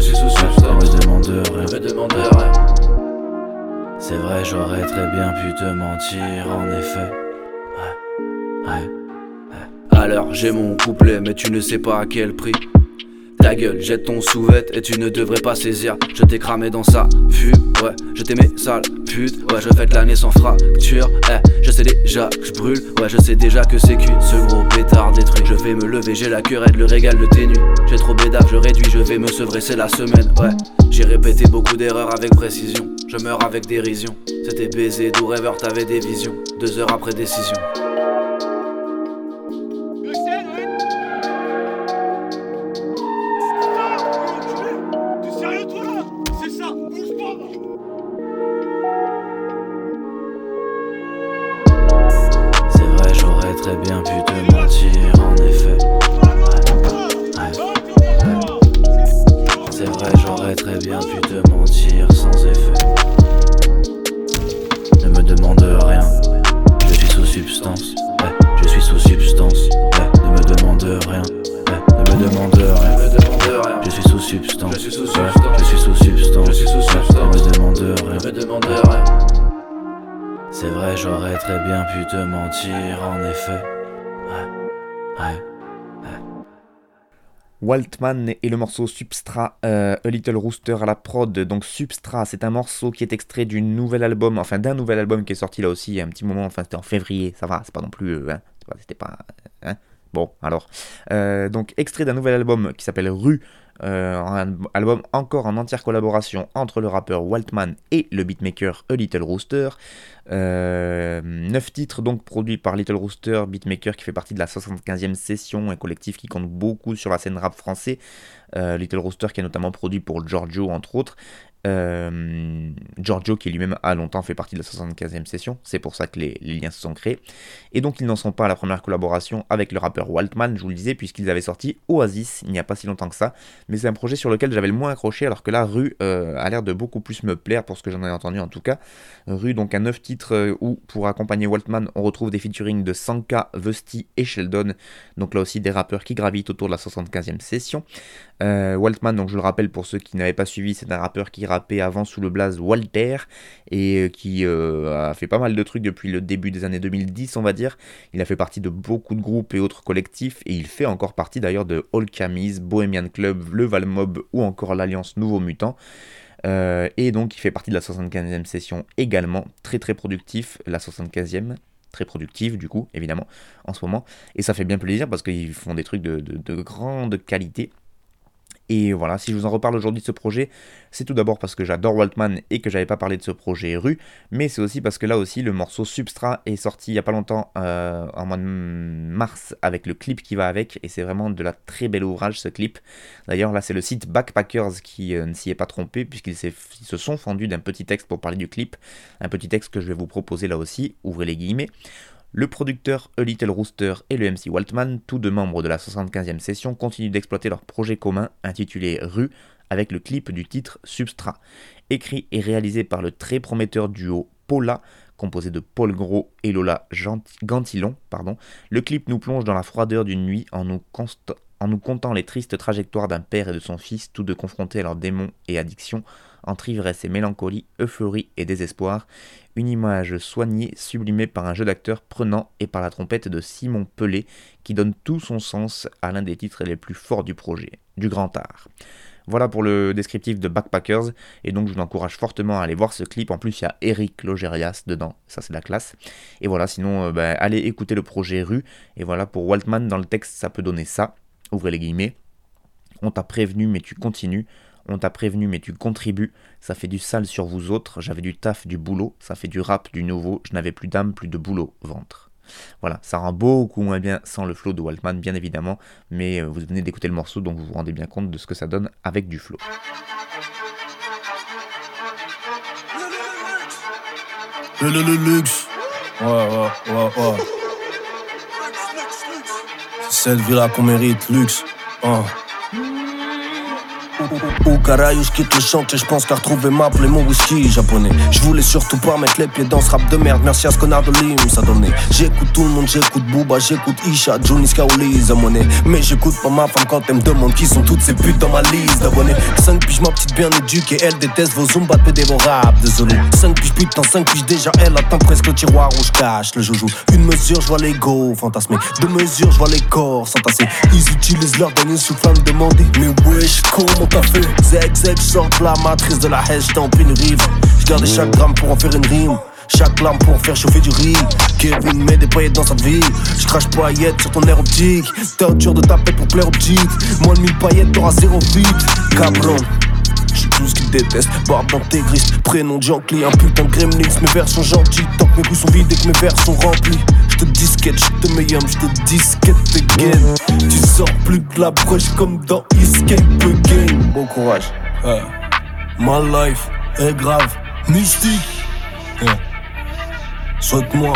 [2.36, 2.52] rien.
[4.00, 7.12] C'est vrai, j'aurais très bien pu te mentir, en effet.
[7.78, 8.90] Ouais, ouais,
[9.52, 9.98] ouais.
[9.98, 12.54] Alors j'ai mon couplet, mais tu ne sais pas à quel prix.
[13.80, 15.96] Jette ton sous-vêt et tu ne devrais pas saisir.
[16.14, 20.18] Je t'ai cramé dans sa fût, ouais, je t'aimais sale pute, ouais, je fête l'année
[20.18, 23.96] sans fracture, eh, je sais déjà que je brûle, ouais, je sais déjà que c'est
[23.96, 25.46] cul, ce gros pétard détruit.
[25.46, 27.56] Je vais me lever, j'ai la querelle, le régal de tes nuits.
[27.90, 30.50] J'ai trop bédave, je réduis, je vais me sevrer, c'est la semaine, ouais.
[30.92, 34.14] J'ai répété beaucoup d'erreurs avec précision, je meurs avec dérision.
[34.28, 37.56] C'était baiser, doux rêveur, t'avais des visions, deux heures après décision.
[81.38, 83.64] Très bien pu te mentir, en effet.
[87.62, 91.32] Waltman et le morceau Substrat, euh, A Little Rooster à la prod.
[91.32, 95.26] Donc Substrat, c'est un morceau qui est extrait du nouvel album, enfin d'un nouvel album
[95.26, 97.34] qui est sorti là aussi il y a un petit moment, enfin c'était en février,
[97.38, 98.42] ça va, c'est pas non plus, euh, hein,
[98.80, 99.18] c'était pas,
[99.64, 99.76] hein,
[100.14, 100.68] bon alors.
[101.12, 105.84] Euh, donc extrait d'un nouvel album qui s'appelle Rue, euh, un album encore en entière
[105.84, 109.70] collaboration entre le rappeur Waltman et le beatmaker A Little Rooster.
[110.30, 115.14] Euh, 9 titres donc produits par Little Rooster, beatmaker qui fait partie de la 75e
[115.14, 118.00] session, un collectif qui compte beaucoup sur la scène rap français.
[118.56, 121.16] Euh, Little Rooster qui a notamment produit pour Giorgio entre autres.
[121.66, 126.08] Euh, Giorgio qui lui-même a longtemps fait partie de la 75e session, c'est pour ça
[126.08, 127.20] que les, liens se sont créés.
[127.74, 130.62] Et donc ils n'en sont pas à la première collaboration avec le rappeur Waltman, je
[130.62, 133.34] vous le disais, puisqu'ils avaient sorti Oasis il n'y a pas si longtemps que ça.
[133.70, 136.36] Mais c'est un projet sur lequel j'avais le moins accroché, alors que là, Rue euh,
[136.38, 138.62] a l'air de beaucoup plus me plaire pour ce que j'en ai entendu en tout
[138.62, 138.80] cas.
[139.26, 142.94] Rue, donc un 9 titres euh, où pour accompagner Waltman, on retrouve des featurings de
[142.94, 144.74] Sanka, Vusty et Sheldon.
[145.18, 147.84] Donc là aussi des rappeurs qui gravitent autour de la 75e session.
[148.40, 151.47] Waltman, donc je le rappelle pour ceux qui n'avaient pas suivi, c'est un rappeur qui
[151.48, 153.18] rappait avant sous le blaze Walter
[153.72, 157.38] et euh, qui a fait pas mal de trucs depuis le début des années 2010,
[157.38, 157.78] on va dire.
[158.14, 161.14] Il a fait partie de beaucoup de groupes et autres collectifs et il fait encore
[161.14, 165.76] partie d'ailleurs de All Camis, Bohemian Club, Le Valmob ou encore l'Alliance Nouveau Mutant.
[166.46, 171.56] et donc il fait partie de la 75e session également, très très productif, la 75e,
[171.92, 173.28] très productive du coup, évidemment,
[173.66, 174.06] en ce moment.
[174.36, 177.72] Et ça fait bien plaisir parce qu'ils font des trucs de grande qualité.
[178.70, 180.50] Et voilà, si je vous en reparle aujourd'hui de ce projet,
[180.92, 183.78] c'est tout d'abord parce que j'adore Waltman et que j'avais pas parlé de ce projet
[183.78, 183.98] rue,
[184.32, 187.04] mais c'est aussi parce que là aussi le morceau Substrat est sorti il y a
[187.04, 191.04] pas longtemps, euh, en mois de mars, avec le clip qui va avec, et c'est
[191.04, 192.80] vraiment de la très belle ouvrage ce clip.
[193.28, 196.98] D'ailleurs là c'est le site Backpackers qui euh, ne s'y est pas trompé, puisqu'ils se
[196.98, 198.76] sont fendus d'un petit texte pour parler du clip,
[199.22, 201.70] un petit texte que je vais vous proposer là aussi, ouvrez les guillemets.
[202.40, 206.38] Le producteur A Little Rooster et le MC Waltman, tous deux membres de la 75e
[206.38, 209.32] session, continuent d'exploiter leur projet commun intitulé Rue
[209.72, 211.40] avec le clip du titre Substrat.
[211.90, 214.84] Écrit et réalisé par le très prometteur duo Paula,
[215.18, 216.88] composé de Paul Gros et Lola
[217.42, 217.96] Gantilon,
[218.70, 220.84] le clip nous plonge dans la froideur d'une nuit en nous,
[221.60, 224.82] en nous contant les tristes trajectoires d'un père et de son fils, tous deux confrontés
[224.82, 226.04] à leurs démons et addictions,
[226.44, 229.08] entre ivresse et mélancolie, euphorie et désespoir,
[229.56, 233.86] une image soignée, sublimée par un jeu d'acteur prenant et par la trompette de Simon
[233.96, 234.26] Pelé,
[234.64, 238.10] qui donne tout son sens à l'un des titres les plus forts du projet, du
[238.10, 238.68] grand art.
[239.30, 241.12] Voilà pour le descriptif de Backpackers,
[241.44, 243.30] et donc je vous encourage fortement à aller voir ce clip.
[243.30, 245.98] En plus, il y a Eric Logerias dedans, ça c'est la classe.
[246.40, 248.64] Et voilà, sinon, euh, bah, allez écouter le projet Rue.
[248.96, 251.16] Et voilà, pour Waltman, dans le texte, ça peut donner ça.
[251.52, 252.16] Ouvrez les guillemets.
[253.02, 254.46] On t'a prévenu, mais tu continues.
[254.90, 258.36] On t'a prévenu mais tu contribues, ça fait du sale sur vous autres, j'avais du
[258.36, 261.38] taf, du boulot, ça fait du rap, du nouveau, je n'avais plus d'âme, plus de
[261.38, 262.32] boulot, ventre.
[262.80, 265.78] Voilà, ça rend beaucoup moins bien sans le flow de Waltman bien évidemment,
[266.10, 268.48] mais euh, vous venez d'écouter le morceau donc vous vous rendez bien compte de ce
[268.48, 269.58] que ça donne avec du flow.
[274.80, 275.68] Le, le, le luxe.
[276.22, 277.38] Ouais, ouais, ouais, ouais.
[280.10, 281.64] C'est cette vie-là qu'on mérite, luxe.
[282.04, 282.24] Oh.
[284.20, 288.10] Je quitte le chantier, je pense qu'à retrouver ma plaie, mon whisky japonais.
[288.32, 290.78] Je voulais surtout pas mettre les pieds dans ce rap de merde, merci à ce
[290.78, 291.92] connard de Lim, ça donnait.
[292.12, 295.68] J'écoute tout le monde, j'écoute Booba, j'écoute Isha, Johnny Skaoli, monnaie.
[295.86, 298.50] Mais j'écoute pas ma femme quand elle me demande qui sont toutes ces putes dans
[298.50, 299.36] ma liste d'abonnés.
[299.64, 303.16] 5 piges, ma petite bien éduquée, elle déteste vos zumba de dévorables, désolé.
[303.40, 306.62] 5 piges, putain, 5 piges déjà, elle atteint presque le tiroir où je cache le
[306.62, 306.88] joujou.
[307.14, 308.78] Une mesure, je vois l'ego fantasmer.
[309.02, 310.68] Deux mesures, je vois les corps s'entasser.
[310.94, 314.48] Ils utilisent leur dernier souffle à me demander, mais wesh, comment t'as fait?
[314.64, 317.42] Zeg, zeg, sort la matrice de la haine, j'étais en rive.
[317.80, 319.38] J'gardais chaque gramme pour en faire une rime.
[319.76, 321.18] Chaque lame pour faire chauffer du riz.
[321.60, 323.02] Kevin met des paillettes dans sa vie.
[323.38, 325.06] J'crache paillettes sur ton air optique.
[325.38, 327.22] T'es dur de taper pour plaire petites.
[327.22, 328.86] Moins de 1000 paillettes, t'auras zéro vite.
[329.12, 329.58] Cabron.
[330.38, 334.32] J'suis tout ce qu'ils détestent, barbe d'intégriste, prénom de Jean-Cli, un putain de gremlins, mes
[334.36, 337.00] vers sont gentils, tant que mes coups sont vides et que mes vers sont remplis.
[337.30, 340.36] J'te disquette, j'te meilleur, j'te disquette again.
[340.60, 343.20] Tu sors plus de la brèche comme dans Escape
[343.64, 344.12] Game.
[344.14, 344.72] Bon courage.
[345.98, 346.70] My life
[347.00, 347.58] est grave,
[347.90, 348.64] mystique.
[350.60, 351.14] Souhaite-moi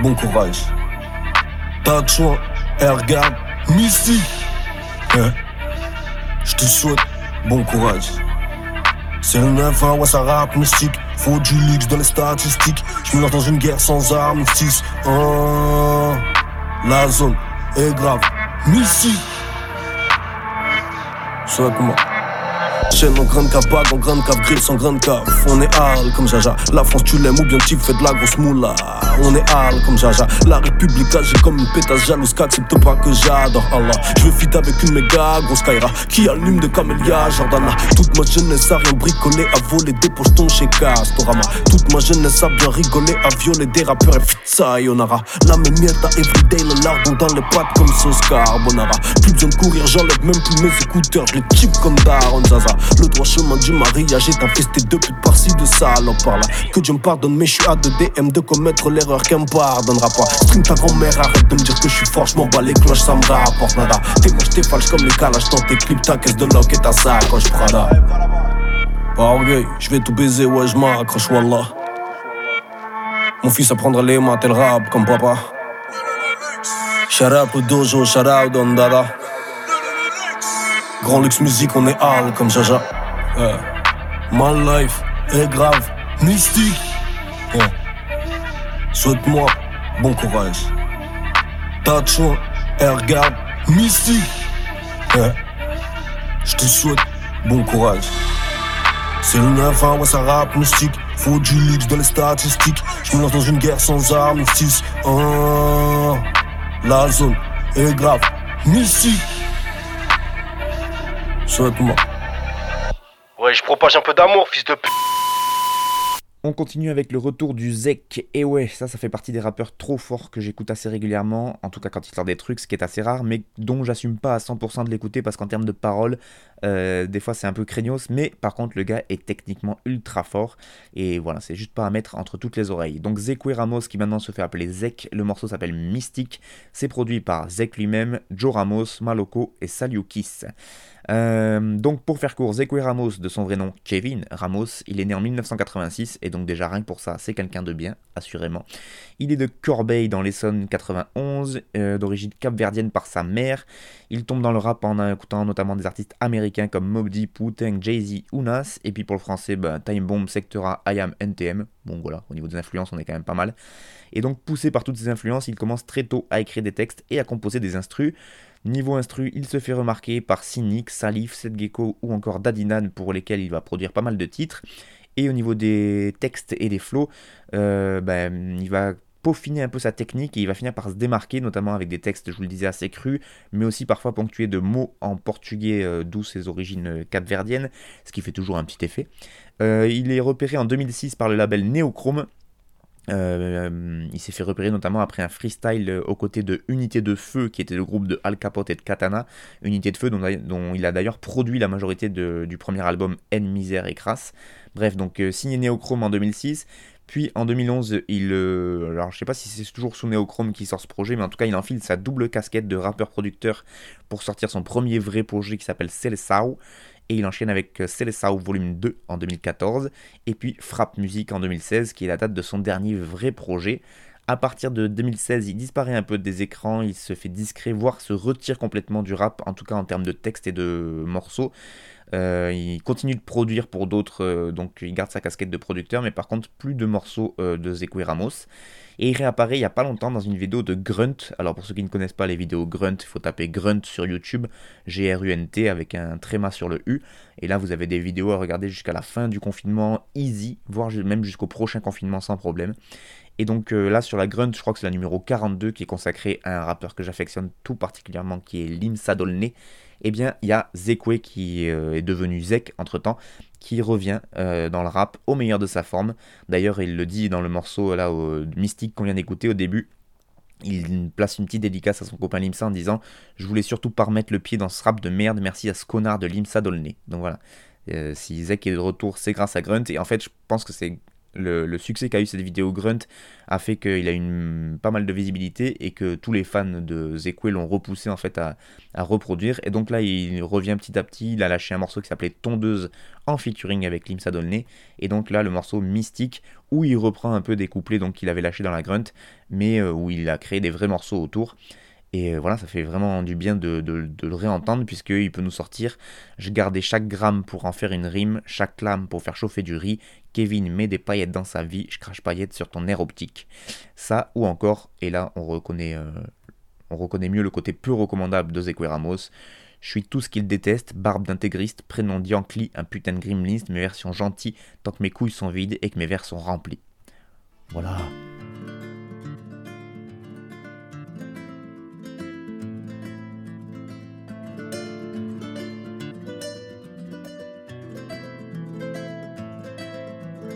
[0.00, 0.62] bon courage.
[1.82, 2.38] T'as choix,
[2.78, 3.34] et regarde,
[3.70, 4.46] mystique.
[6.44, 7.00] Je te souhaite
[7.48, 8.10] bon courage.
[9.22, 10.98] C'est le 9 ouais ça rappe mystique.
[11.16, 16.12] Faut du luxe dans les statistiques Je me lance dans une guerre sans armistice oh,
[16.86, 17.36] La zone
[17.76, 18.20] est grave.
[18.66, 19.20] Mystique
[21.46, 21.96] Souhaite-moi
[23.00, 24.76] Chaîne en grande en grande grill sans.
[25.48, 26.54] On est hal comme Jaja.
[26.70, 28.74] La France, tu l'aimes ou bien tu fais de la grosse moula.
[29.22, 30.26] On est hal comme Jaja.
[30.46, 33.92] La République, j'ai comme une pétasse jalouse qu'accepte pas que j'adore Allah.
[34.18, 37.74] Je veux fit avec une méga grosse Kaira qui allume de camélia Jordana.
[37.96, 41.40] Toute ma jeunesse a rien bricolé, à voler des pochetons chez Castorama.
[41.70, 45.22] Toute ma jeunesse a bien rigolé, à violer des rappeurs et sayonara.
[45.46, 48.92] La même miette à everyday, le lardon dans les pattes comme sauce carbonara.
[49.22, 52.76] Plus besoin de courir, j'enlève même plus mes écouteurs, je les chip comme Daron Zaza.
[52.98, 56.42] Le droit chemin du mariage est infesté de putes par-ci de salopes par là.
[56.72, 59.46] Que Dieu me pardonne, mais je suis à de DM de commettre l'erreur qu'elle me
[59.46, 60.24] pardonnera pas.
[60.24, 62.74] Stream ta grand-mère, arrête de me dire que je suis fort, je m'en bats les
[62.74, 64.00] cloches, ça me rapporte nada.
[64.22, 66.76] T'es moche, t'es falche comme les calages dans tes clips, ta caisse de lock et
[66.76, 67.88] ta sacoche Prada.
[69.16, 71.68] Pas orgueil, je vais tout baiser, ouais, je m'accroche, wallah.
[73.42, 75.36] Mon fils apprendra les maths et le rap comme papa.
[77.08, 78.54] Shout out au dojo, shout out.
[81.02, 82.82] Grand luxe musique, on est hal comme Jaja.
[84.32, 85.90] My life est grave,
[86.22, 86.78] mystique.
[88.92, 89.46] Souhaite-moi
[90.02, 90.66] bon courage.
[91.84, 92.36] T'as de choix,
[92.78, 93.34] et regarde,
[93.68, 94.22] mystique.
[96.44, 96.98] Je te souhaite
[97.46, 98.04] bon courage.
[99.22, 103.22] C'est le 9-1, ouais ça rappe mystique Faut du luxe dans les statistiques Je me
[103.22, 106.16] lance dans une guerre sans armistice oh,
[106.84, 107.36] La zone
[107.76, 108.20] est grave
[108.64, 109.20] mystique
[113.38, 114.88] Ouais, je propage un peu d'amour, fils de p.
[116.42, 118.26] On continue avec le retour du Zek.
[118.32, 121.80] Et ouais, ça, fait partie des rappeurs trop forts que j'écoute assez régulièrement, en tout
[121.80, 124.34] cas quand il sort des trucs, ce qui est assez rare, mais dont j'assume pas
[124.34, 126.18] à 100% de l'écouter parce qu'en termes de paroles,
[126.64, 130.22] euh, des fois c'est un peu craignos, mais par contre le gars est techniquement ultra
[130.22, 130.56] fort.
[130.94, 133.00] Et voilà, c'est juste pas à mettre entre toutes les oreilles.
[133.00, 136.40] Donc Zekwe Ramos, qui maintenant se fait appeler Zek, le morceau s'appelle Mystique.
[136.72, 140.46] C'est produit par Zek lui-même, Joe Ramos, Maloko et Saliukis.
[141.10, 145.04] Euh, donc pour faire court, Zekwe Ramos, de son vrai nom Kevin Ramos, il est
[145.04, 148.64] né en 1986 et donc déjà rien que pour ça, c'est quelqu'un de bien, assurément.
[149.18, 153.66] Il est de Corbeil dans l'Essonne 91, euh, d'origine capverdienne par sa mère.
[154.10, 157.82] Il tombe dans le rap en écoutant notamment des artistes américains comme Mob Deep, Wu-Tang,
[157.82, 161.66] Jay-Z, Unas, et puis pour le français, bah, Time Bomb, Sectora, IAM, NTM.
[161.84, 163.54] Bon voilà, au niveau des influences, on est quand même pas mal.
[164.12, 167.04] Et donc poussé par toutes ces influences, il commence très tôt à écrire des textes
[167.10, 168.14] et à composer des instrus.
[168.66, 173.14] Niveau instru, il se fait remarquer par Cynic, Salif, Seth Gecko ou encore Dadinan pour
[173.14, 174.62] lesquels il va produire pas mal de titres.
[175.16, 177.08] Et au niveau des textes et des flows,
[177.54, 180.94] euh, ben, il va peaufiner un peu sa technique et il va finir par se
[180.94, 183.20] démarquer, notamment avec des textes, je vous le disais, assez crus,
[183.52, 187.70] mais aussi parfois ponctués de mots en portugais, euh, d'où ses origines euh, capverdiennes,
[188.04, 189.08] ce qui fait toujours un petit effet.
[189.60, 192.26] il est repéré en 2006 par le label Neochrome,
[193.08, 197.14] euh, il s'est fait repérer notamment après un freestyle euh, aux côtés de Unité de
[197.14, 199.26] Feu, qui était le groupe de Al Capote et de Katana.
[199.62, 203.86] Unité de Feu, dont, il a d'ailleurs produit la majorité du premier album N Misère
[203.86, 204.32] et Crasse.
[204.74, 206.66] Bref, donc euh, signé Neochrome en 2006.
[207.06, 208.32] Puis en 2011, il.
[208.32, 211.28] alors je sais pas si c'est toujours sous Neochrome qui sort ce projet, mais en
[211.28, 213.64] tout cas, il enfile sa double casquette de rappeur-producteur
[214.08, 216.58] pour sortir son premier vrai projet qui s'appelle Sao
[217.10, 219.90] et il enchaîne avec Célessao Volume 2 en 2014,
[220.26, 223.82] et puis Frappe Musique en 2016, qui est la date de son dernier vrai projet.
[224.28, 228.00] À partir de 2016, il disparaît un peu des écrans, il se fait discret, voire
[228.00, 231.50] se retire complètement du rap, en tout cas en termes de texte et de morceaux.
[232.12, 236.02] Euh, il continue de produire pour d'autres, euh, donc il garde sa casquette de producteur,
[236.02, 238.46] mais par contre plus de morceaux euh, de Zekwe Ramos.
[238.98, 241.32] Et il réapparaît il n'y a pas longtemps dans une vidéo de Grunt.
[241.38, 244.04] Alors pour ceux qui ne connaissent pas les vidéos Grunt, il faut taper Grunt sur
[244.04, 244.46] YouTube,
[244.86, 247.00] G-R-U-N-T avec un tréma sur le U.
[247.38, 250.90] Et là vous avez des vidéos à regarder jusqu'à la fin du confinement, easy, voire
[250.92, 252.74] même jusqu'au prochain confinement sans problème.
[253.38, 255.86] Et donc là sur la Grunt, je crois que c'est la numéro 42 qui est
[255.86, 259.54] consacrée à un rappeur que j'affectionne tout particulièrement qui est Lim Sadolné.
[260.02, 263.18] Eh bien il y a Zekwe qui euh, est devenu Zek entre temps
[263.60, 266.14] qui revient euh, dans le rap au meilleur de sa forme.
[266.48, 269.90] D'ailleurs, il le dit dans le morceau là, au, Mystique qu'on vient d'écouter au début.
[270.62, 273.00] Il place une petite dédicace à son copain Limsa en disant
[273.36, 275.84] Je voulais surtout pas remettre le pied dans ce rap de merde, merci à ce
[275.84, 276.96] connard de Limsa Dolné.
[277.08, 277.38] Donc voilà.
[277.90, 279.84] Euh, si Zek est de retour, c'est grâce à Grunt.
[279.88, 280.98] Et en fait, je pense que c'est
[281.34, 282.98] le, succès qu'a eu cette vidéo Grunt
[283.46, 287.16] a fait qu'il a une pas mal de visibilité et que tous les fans de
[287.16, 288.56] Zekwe l'ont repoussé en fait à,
[288.96, 289.60] reproduire.
[289.62, 291.34] Et donc là, il revient petit à petit.
[291.34, 292.90] Il a lâché un morceau qui s'appelait Tondeuse
[293.26, 294.66] en featuring avec Limsa Dolné.
[294.98, 298.42] Et donc là, le morceau Mystique où il reprend un peu des couplets qu'il avait
[298.42, 299.04] lâché dans la Grunt,
[299.50, 301.56] mais euh, où il a créé des vrais morceaux autour.
[302.12, 305.96] Et voilà, ça fait vraiment du bien de, le réentendre, puisqu'il peut nous sortir
[306.38, 309.76] Je gardais chaque gramme pour en faire une rime, chaque lame pour faire chauffer du
[309.76, 310.00] riz.
[310.32, 313.46] Kevin met des paillettes dans sa vie, je crache paillettes sur ton air optique.
[313.94, 318.88] Ça, ou encore, et là on reconnaît, euh, mieux le côté peu recommandable de Zekwe
[318.88, 319.30] Ramos.
[319.80, 323.80] Je suis tout ce qu'il déteste, barbe d'intégriste, prénom d'Yankli, un putain de grimlist, mes
[323.80, 326.80] versions gentilles, tant que mes couilles sont vides et que mes vers sont remplis.
[327.70, 327.96] Voilà.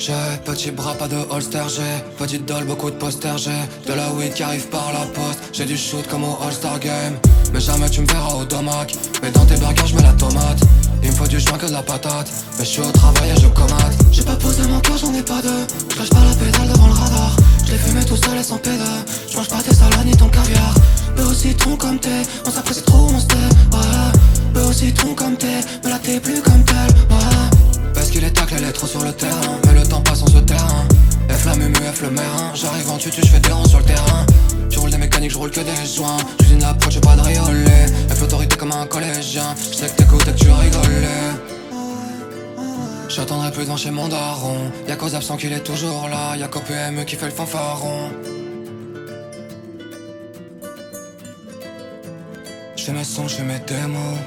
[0.07, 0.13] J'ai
[0.45, 3.51] petit bras, pas de holster, j'ai petite doll, beaucoup de posters, j'ai
[3.87, 7.17] de la weed qui arrive par la poste, j'ai du shoot comme au All-Star Game.
[7.55, 10.61] Mais jamais tu me verras au domac, mais dans tes burgers je mets la tomate.
[11.03, 13.41] Il me faut du joint que de la patate, mais je suis au travail et
[13.41, 13.97] je comate.
[14.13, 15.67] J'ai pas posé mon cœur, j'en ai pas deux.
[15.89, 17.37] Je pas la pédale devant le radar.
[17.65, 19.07] Je l'ai fumé tout seul et sans pédale.
[19.31, 20.75] Je mange pas tes salades ni ton caviar.
[21.17, 23.37] Peu aussi ton comme t'es, on s'apprécie trop, on se tait.
[23.73, 24.13] Ouais,
[24.53, 26.95] peu ton comme t'es, mais là t'es plus comme tel.
[27.09, 27.54] Ouais.
[28.15, 29.59] Qu'il est tacle, est trop sur le terrain.
[29.67, 30.87] Mais le temps passe en ce terrain
[31.29, 32.53] F la mumu, F le marin.
[32.55, 34.25] J'arrive en tutu, je fais des rangs sur le terrain.
[34.71, 36.19] Tu roules des mécaniques, je roule que des joints.
[36.41, 39.57] J'usine la j'ai pas de rioler F l'autorité comme un collégien.
[39.59, 41.33] Je sais que t'écoutes et que tu rigolais
[43.09, 44.71] J'attendrai plus devant chez mon daron.
[44.87, 46.37] Y'a cause absent qu'il est toujours là.
[46.37, 48.13] Y'a qu'au PME qui fait le fanfaron.
[52.77, 54.19] J'fais mes sons, j'fais mes démos.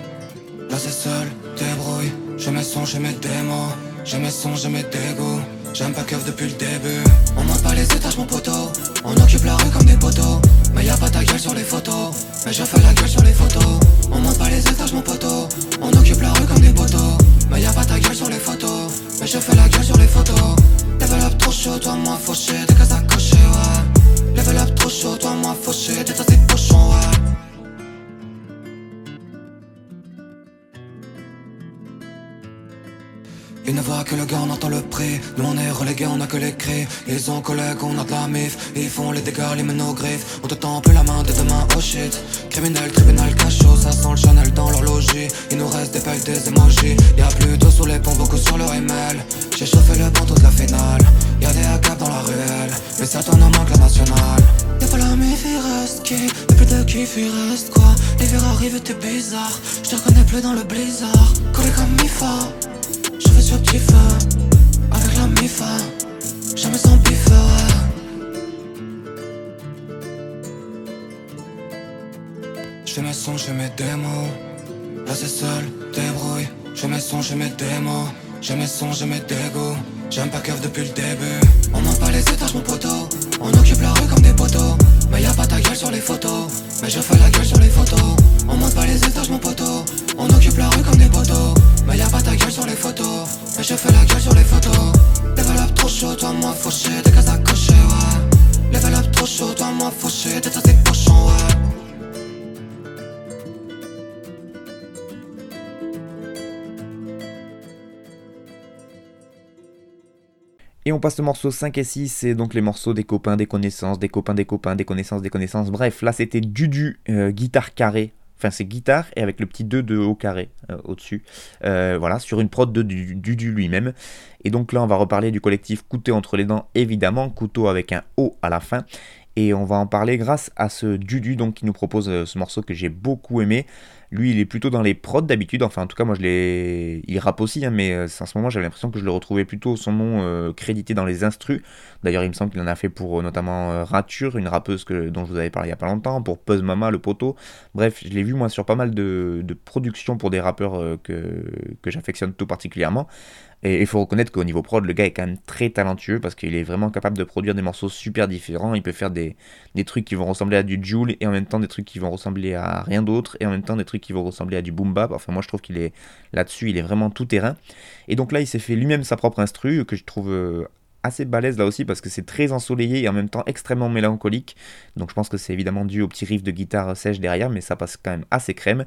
[0.70, 3.74] Là c'est seul, débrouille je mets son, je mets démos
[4.06, 5.42] J'ai mes sons, j'ai mes dégoûts.
[5.74, 7.04] J'aime pas keuf depuis le début.
[7.36, 8.72] On monte pas les étages, mon poteau.
[9.04, 10.42] On occupe la rue comme des poteaux.
[10.74, 12.16] Mais y a pas ta gueule sur les photos.
[12.46, 13.80] Mais je fais la gueule sur les photos.
[14.12, 15.48] On monte pas les étages, mon poteau.
[15.82, 17.18] On occupe la rue comme des poteaux.
[17.52, 18.92] Mais y a pas ta gueule sur les photos.
[19.20, 20.56] Mais je fais la gueule sur les photos.
[21.00, 24.36] Level trop chaud, toi moi fauché, des cases à cocher, ouais.
[24.36, 27.17] Level up trop chaud, toi moi fauché, des tas de pochons, ouais.
[33.70, 35.20] Ils ne voient que le gars, on entend le prix.
[35.38, 36.88] Nous on est relégués, on a que les cris.
[37.06, 38.72] Ils ont collègues, on a de la mif.
[38.78, 40.40] Ils font les dégâts, les mènent aux griffes.
[40.42, 42.18] On te tend plus la main de demain, oh shit.
[42.50, 45.28] Criminel, tribunal, cachot, ça sent le Chanel dans leur logis.
[45.52, 46.96] Il nous reste des pelles, des emojis.
[47.18, 49.18] Y'a plus d'eau sous les ponts, beaucoup sur leur email.
[49.58, 51.02] J'ai chauffé le bandeau de la finale.
[51.42, 54.44] Y'a des ACAP dans la ruelle, mais ça tourne en manque la nationale.
[54.80, 56.28] Y'a pas la mif, il reste qui?
[56.28, 57.94] Y'a plus de kiff, il reste quoi?
[58.18, 59.60] L'hiver arrive, t'es bizarre.
[59.84, 61.34] Je te reconnais plus dans le blizzard.
[61.52, 62.67] Collé comme Mifa.
[63.48, 63.96] Je sur feu
[64.92, 65.78] Avec la mifa
[66.54, 67.30] Jamais sans pif
[72.86, 74.28] Je mes sons, je mes démos
[75.14, 76.50] c'est seul, débrouille.
[76.76, 78.10] Je mes sons, je mes démos
[78.42, 79.78] J'ai mes sons, j'ai mes dégoûts
[80.10, 81.40] J'aime pas keuf depuis le début.
[81.74, 83.08] On monte pas les étages mon poteau.
[83.40, 84.78] On occupe la rue comme des poteaux.
[85.10, 86.48] Mais y'a pas ta gueule sur les photos.
[86.82, 88.16] Mais je fais la gueule sur les photos.
[88.50, 89.86] On monte pas les étages mon poteau
[110.88, 113.46] Et on passe au morceau 5 et 6, c'est donc les morceaux des copains, des
[113.46, 115.70] connaissances, des copains, des copains, des connaissances, des connaissances.
[115.70, 118.14] Bref, là c'était Dudu, euh, guitare carré.
[118.38, 121.24] Enfin, c'est guitare et avec le petit 2 de haut carré euh, au-dessus.
[121.66, 123.92] Euh, voilà, sur une prod de Du- Dudu lui-même.
[124.46, 127.30] Et donc là, on va reparler du collectif Couteau entre les dents, évidemment.
[127.32, 128.86] Couteau avec un O à la fin.
[129.36, 132.62] Et on va en parler grâce à ce Dudu donc, qui nous propose ce morceau
[132.62, 133.66] que j'ai beaucoup aimé.
[134.10, 135.64] Lui, il est plutôt dans les prods d'habitude.
[135.64, 137.02] Enfin, en tout cas, moi, je l'ai.
[137.08, 139.44] Il rappe aussi, hein, mais euh, en ce moment, j'avais l'impression que je le retrouvais
[139.44, 141.62] plutôt son nom euh, crédité dans les instrus.
[142.04, 145.10] D'ailleurs, il me semble qu'il en a fait pour euh, notamment Rature, une rappeuse que,
[145.10, 147.36] dont je vous avais parlé il y a pas longtemps, pour Puzz Mama, le poteau.
[147.76, 151.44] Bref, je l'ai vu moi sur pas mal de, productions pour des rappeurs que
[151.86, 153.08] j'affectionne tout particulièrement.
[153.64, 156.36] Et il faut reconnaître qu'au niveau prod, le gars est quand même très talentueux parce
[156.36, 158.76] qu'il est vraiment capable de produire des morceaux super différents.
[158.76, 159.36] Il peut faire des,
[159.86, 162.12] trucs qui vont ressembler à du Joule et en même temps des trucs qui vont
[162.12, 164.72] ressembler à rien d'autre et en même temps des trucs qui vont ressembler à du
[164.72, 165.12] boom bap.
[165.12, 165.92] Enfin, moi je trouve qu'il est
[166.34, 167.56] là-dessus, il est vraiment tout terrain.
[168.08, 170.68] Et donc là, il s'est fait lui-même sa propre instru que je trouve euh,
[171.04, 174.56] assez balèze là aussi parce que c'est très ensoleillé et en même temps extrêmement mélancolique.
[174.96, 177.62] Donc je pense que c'est évidemment dû au petit riff de guitare sèche derrière, mais
[177.62, 178.86] ça passe quand même assez crème.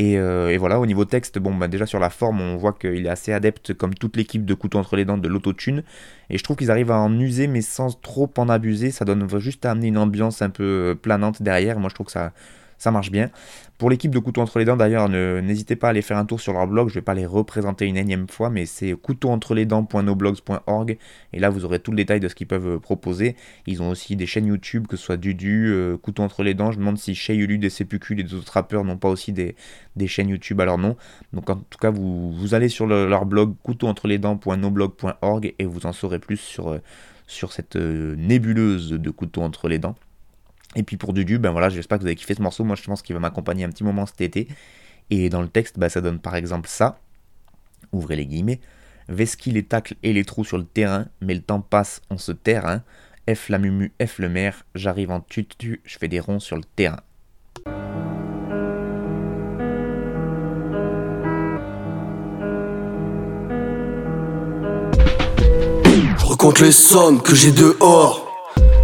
[0.00, 2.72] Et, euh, et voilà, au niveau texte, bon, bah déjà sur la forme, on voit
[2.72, 5.82] qu'il est assez adepte, comme toute l'équipe de Couteau entre les dents, de l'autotune.
[6.30, 8.92] Et je trouve qu'ils arrivent à en user, mais sans trop en abuser.
[8.92, 11.78] Ça donne juste à amener une ambiance un peu euh, planante derrière.
[11.78, 12.32] Moi, je trouve que ça,
[12.80, 13.30] ça marche bien.
[13.76, 16.24] Pour l'équipe de Couteau entre les dents, d'ailleurs, ne- n'hésitez pas à aller faire un
[16.24, 16.88] tour sur leur blog.
[16.88, 20.96] Je vais pas les représenter une énième fois, mais c'est couteauentreledents.noblogs.org.
[21.34, 23.36] Et là, vous aurez tout le détail de ce qu'ils peuvent euh, proposer.
[23.66, 26.72] Ils ont aussi des chaînes YouTube, que ce soit Dudu, euh, Couteau entre les dents.
[26.72, 29.54] Je me demande si Chez des et des autres rappeurs n'ont pas aussi des,
[30.06, 30.96] chaînes YouTube à leur nom.
[31.34, 36.18] Donc en tout cas, vous, allez sur le- leur blog couteauentreledents.noblogs.org et vous en saurez
[36.18, 36.78] plus sur, euh,
[37.52, 39.96] cette nébuleuse de couteau entre les dents.
[40.76, 42.64] Et puis pour Dudu, ben voilà, j'espère que vous avez kiffé ce morceau.
[42.64, 44.48] Moi, je pense qu'il va m'accompagner un petit moment cet été.
[45.10, 47.00] Et dans le texte, ben, ça donne par exemple ça.
[47.92, 48.60] Ouvrez les guillemets.
[49.08, 52.30] Vesquille les tacles et les trous sur le terrain, mais le temps passe, on se
[52.30, 52.82] terrain.
[53.28, 56.62] F la mumu, F le maire, j'arrive en tutu, je fais des ronds sur le
[56.64, 57.00] terrain.
[66.16, 68.26] Je recompte les sommes que j'ai dehors.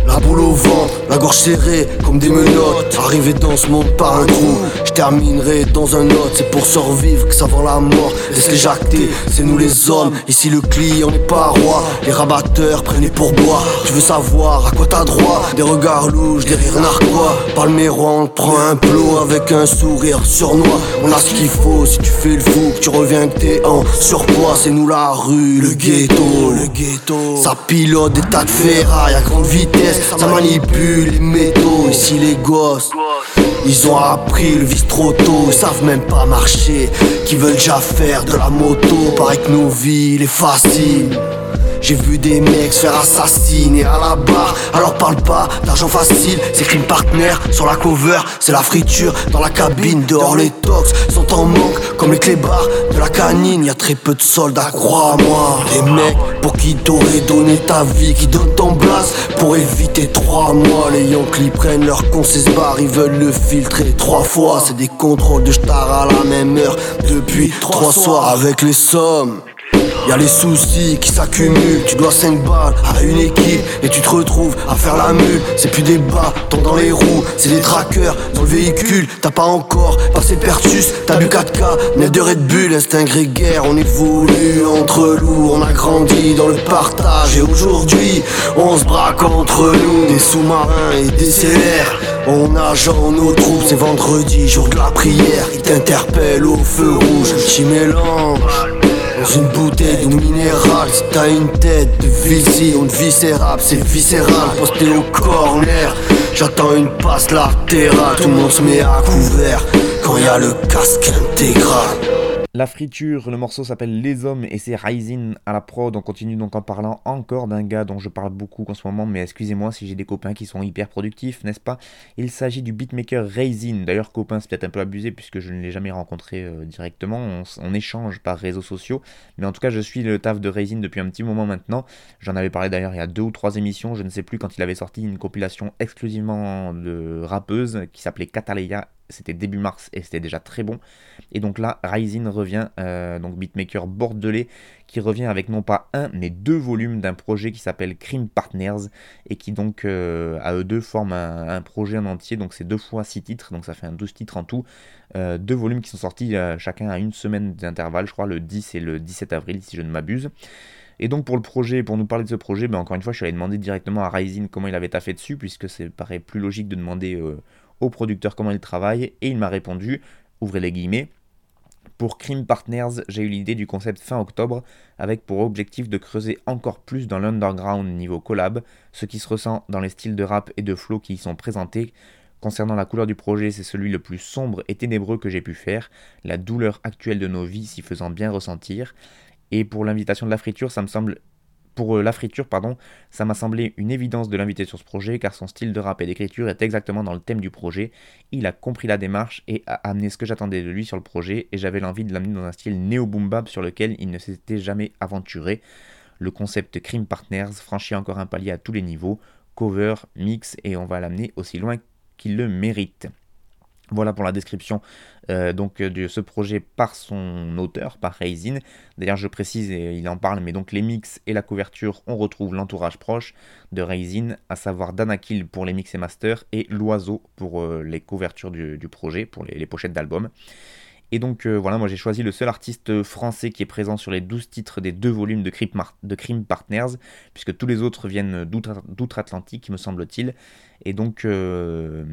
[0.06, 2.96] La boule au ventre, la gorge serrée comme des menottes.
[2.98, 6.32] Arrivé dans ce monde par un trou, je terminerai dans un autre.
[6.34, 8.12] C'est pour survivre que ça vend la mort.
[8.34, 10.12] Laisse-les jacter, c'est nous les hommes.
[10.28, 11.84] Ici le client n'est pas roi.
[12.04, 13.64] Les rabatteurs prennent les pourboires.
[13.84, 15.42] Tu veux savoir à quoi t'as droit?
[15.54, 17.36] Des regards louches, des rires narquois.
[17.54, 20.80] Palméran, prends un plot avec un sourire surnois.
[21.04, 23.64] On a ce qu'il faut si tu fais le fou, que tu reviens que t'es
[23.64, 24.56] en surpoids.
[24.60, 27.36] C'est nous la rue, le ghetto, le ghetto.
[27.42, 30.00] Ça pilote des tas de ferrailles à grande vitesse.
[30.18, 31.88] Ça manipule les métaux.
[31.90, 32.90] Ici les gosses.
[33.64, 36.88] Ils ont appris le vice trop tôt, ils savent même pas marcher.
[37.24, 41.18] Qui veulent déjà faire de la moto, paraît que nos vies, les facile.
[41.86, 44.56] J'ai vu des mecs se faire assassiner à la barre.
[44.74, 49.38] Alors parle pas d'argent facile, c'est crime partenaire sur la cover, c'est la friture dans
[49.38, 50.02] la cabine.
[50.04, 53.64] Dehors les tox sont en manque comme les clébards de la canine.
[53.64, 55.60] Y a très peu de soldats, crois-moi.
[55.74, 60.54] Les mecs pour qui t'aurais donné ta vie, qui donnent ton blast pour éviter trois
[60.54, 60.90] mois.
[60.92, 64.60] Les Yankees prennent leur con, se barres, ils veulent le filtrer trois fois.
[64.66, 66.74] C'est des contrôles de star à la même heure
[67.08, 69.40] depuis trois soirs avec les sommes.
[70.08, 74.08] Y'a les soucis qui s'accumulent, tu dois 5 balles à une équipe et tu te
[74.08, 75.40] retrouves à faire la mule.
[75.56, 79.08] C'est plus des bâtons dans les roues, c'est des trackers dans le véhicule.
[79.20, 83.64] T'as pas encore passé Pertus, t'as bu 4K, net de Red Bull, instinct grégaire.
[83.64, 88.22] On évolue entre loups, on a grandi dans le partage et aujourd'hui
[88.56, 90.06] on se braque entre nous.
[90.06, 93.64] Des sous-marins et des CLR, on nage en nos troupes.
[93.66, 98.75] C'est vendredi, jour de la prière, ils t'interpellent au feu rouge, tu mélanges.
[99.34, 104.86] Une bouteille d'eau minérale, si t'as une tête de vision, de viscérable, c'est viscéral, posté
[104.96, 105.94] au corner.
[106.34, 109.64] J'attends une passe latérale, tout le monde se met à couvert
[110.02, 112.15] quand y a le casque intégral.
[112.56, 115.94] La friture, le morceau s'appelle Les Hommes et c'est Rising à la prod.
[115.94, 119.04] On continue donc en parlant encore d'un gars dont je parle beaucoup en ce moment,
[119.04, 121.76] mais excusez-moi si j'ai des copains qui sont hyper productifs, n'est-ce pas?
[122.16, 123.84] Il s'agit du beatmaker Rising.
[123.84, 127.42] D'ailleurs, copain, c'est peut-être un peu abusé puisque je ne l'ai jamais rencontré euh, directement.
[127.60, 129.02] On, échange par réseaux sociaux,
[129.36, 131.84] mais en tout cas, je suis le taf de Rising depuis un petit moment maintenant.
[132.20, 134.38] J'en avais parlé d'ailleurs il y a deux ou trois émissions, je ne sais plus,
[134.38, 139.88] quand il avait sorti une compilation exclusivement de rappeuses qui s'appelait Cataleya c'était début mars
[139.92, 140.78] et c'était déjà très bon.
[141.32, 144.48] Et donc là, Rising revient, euh, donc beatmaker bordelais,
[144.86, 148.88] qui revient avec non pas un, mais deux volumes d'un projet qui s'appelle Crime Partners
[149.28, 152.36] et qui donc euh, à eux deux forment un, projet en entier.
[152.36, 154.64] Donc c'est deux fois six titres, donc ça fait un 12 titres en tout.
[155.16, 158.74] Euh, deux volumes qui sont sortis chacun à une semaine d'intervalle, je crois, le 10
[158.74, 160.30] et le 17 avril, si je ne m'abuse.
[160.98, 163.12] Et donc pour le projet, pour nous parler de ce projet, ben encore une fois,
[163.12, 166.20] je suis allé demander directement à Rising comment il avait taffé dessus, puisque c'est paraît
[166.20, 167.20] plus logique de demander
[167.80, 170.02] au producteur comment il travaille et il m'a répondu,
[170.40, 171.08] ouvrez les guillemets,
[171.98, 174.62] pour Crime Partners, j'ai eu l'idée du concept fin octobre
[174.98, 178.62] avec pour objectif de creuser encore plus dans l'underground niveau collab,
[178.92, 181.36] ce qui se ressent dans les styles de rap et de flow qui y sont
[181.36, 181.94] présentés.
[182.40, 185.54] Concernant la couleur du projet, c'est celui le plus sombre et ténébreux que j'ai pu
[185.54, 185.90] faire,
[186.22, 188.94] la douleur actuelle de nos vies s'y faisant bien ressentir.
[189.50, 191.18] Et pour l'invitation de la friture, ça me semble
[191.76, 192.76] pour euh, la friture, pardon,
[193.10, 196.00] ça m'a semblé une évidence de l'inviter sur ce projet car son style de rap
[196.00, 197.92] et d'écriture est exactement dans le thème du projet.
[198.32, 201.02] Il a compris la démarche et a amené ce que j'attendais de lui sur le
[201.02, 204.58] projet et j'avais l'envie de l'amener dans un style néo-boom sur lequel il ne s'était
[204.58, 205.60] jamais aventuré.
[206.18, 209.20] Le concept Crime Partners franchit encore un palier à tous les niveaux,
[209.54, 211.76] cover, mix et on va l'amener aussi loin
[212.16, 213.08] qu'il le mérite.
[213.90, 214.80] Voilà pour la description
[215.30, 218.58] euh, donc de ce projet par son auteur, par Raisin.
[218.98, 222.16] D'ailleurs, je précise, et il en parle, mais donc les mix et la couverture, on
[222.16, 223.34] retrouve l'entourage proche
[223.72, 228.00] de Raisin, à savoir Danakil pour les mix et masters et L'Oiseau pour euh, les
[228.00, 230.30] couvertures du, projet, pour les, pochettes d'albums.
[231.12, 234.10] Et donc euh, voilà, moi j'ai choisi le seul artiste français qui est présent sur
[234.10, 235.50] les 12 titres des deux volumes de
[236.14, 236.96] Crime Partners,
[237.32, 240.34] puisque tous les autres viennent d'outre-Atlantique, me semble-t-il.
[240.84, 242.04] Et donc euh,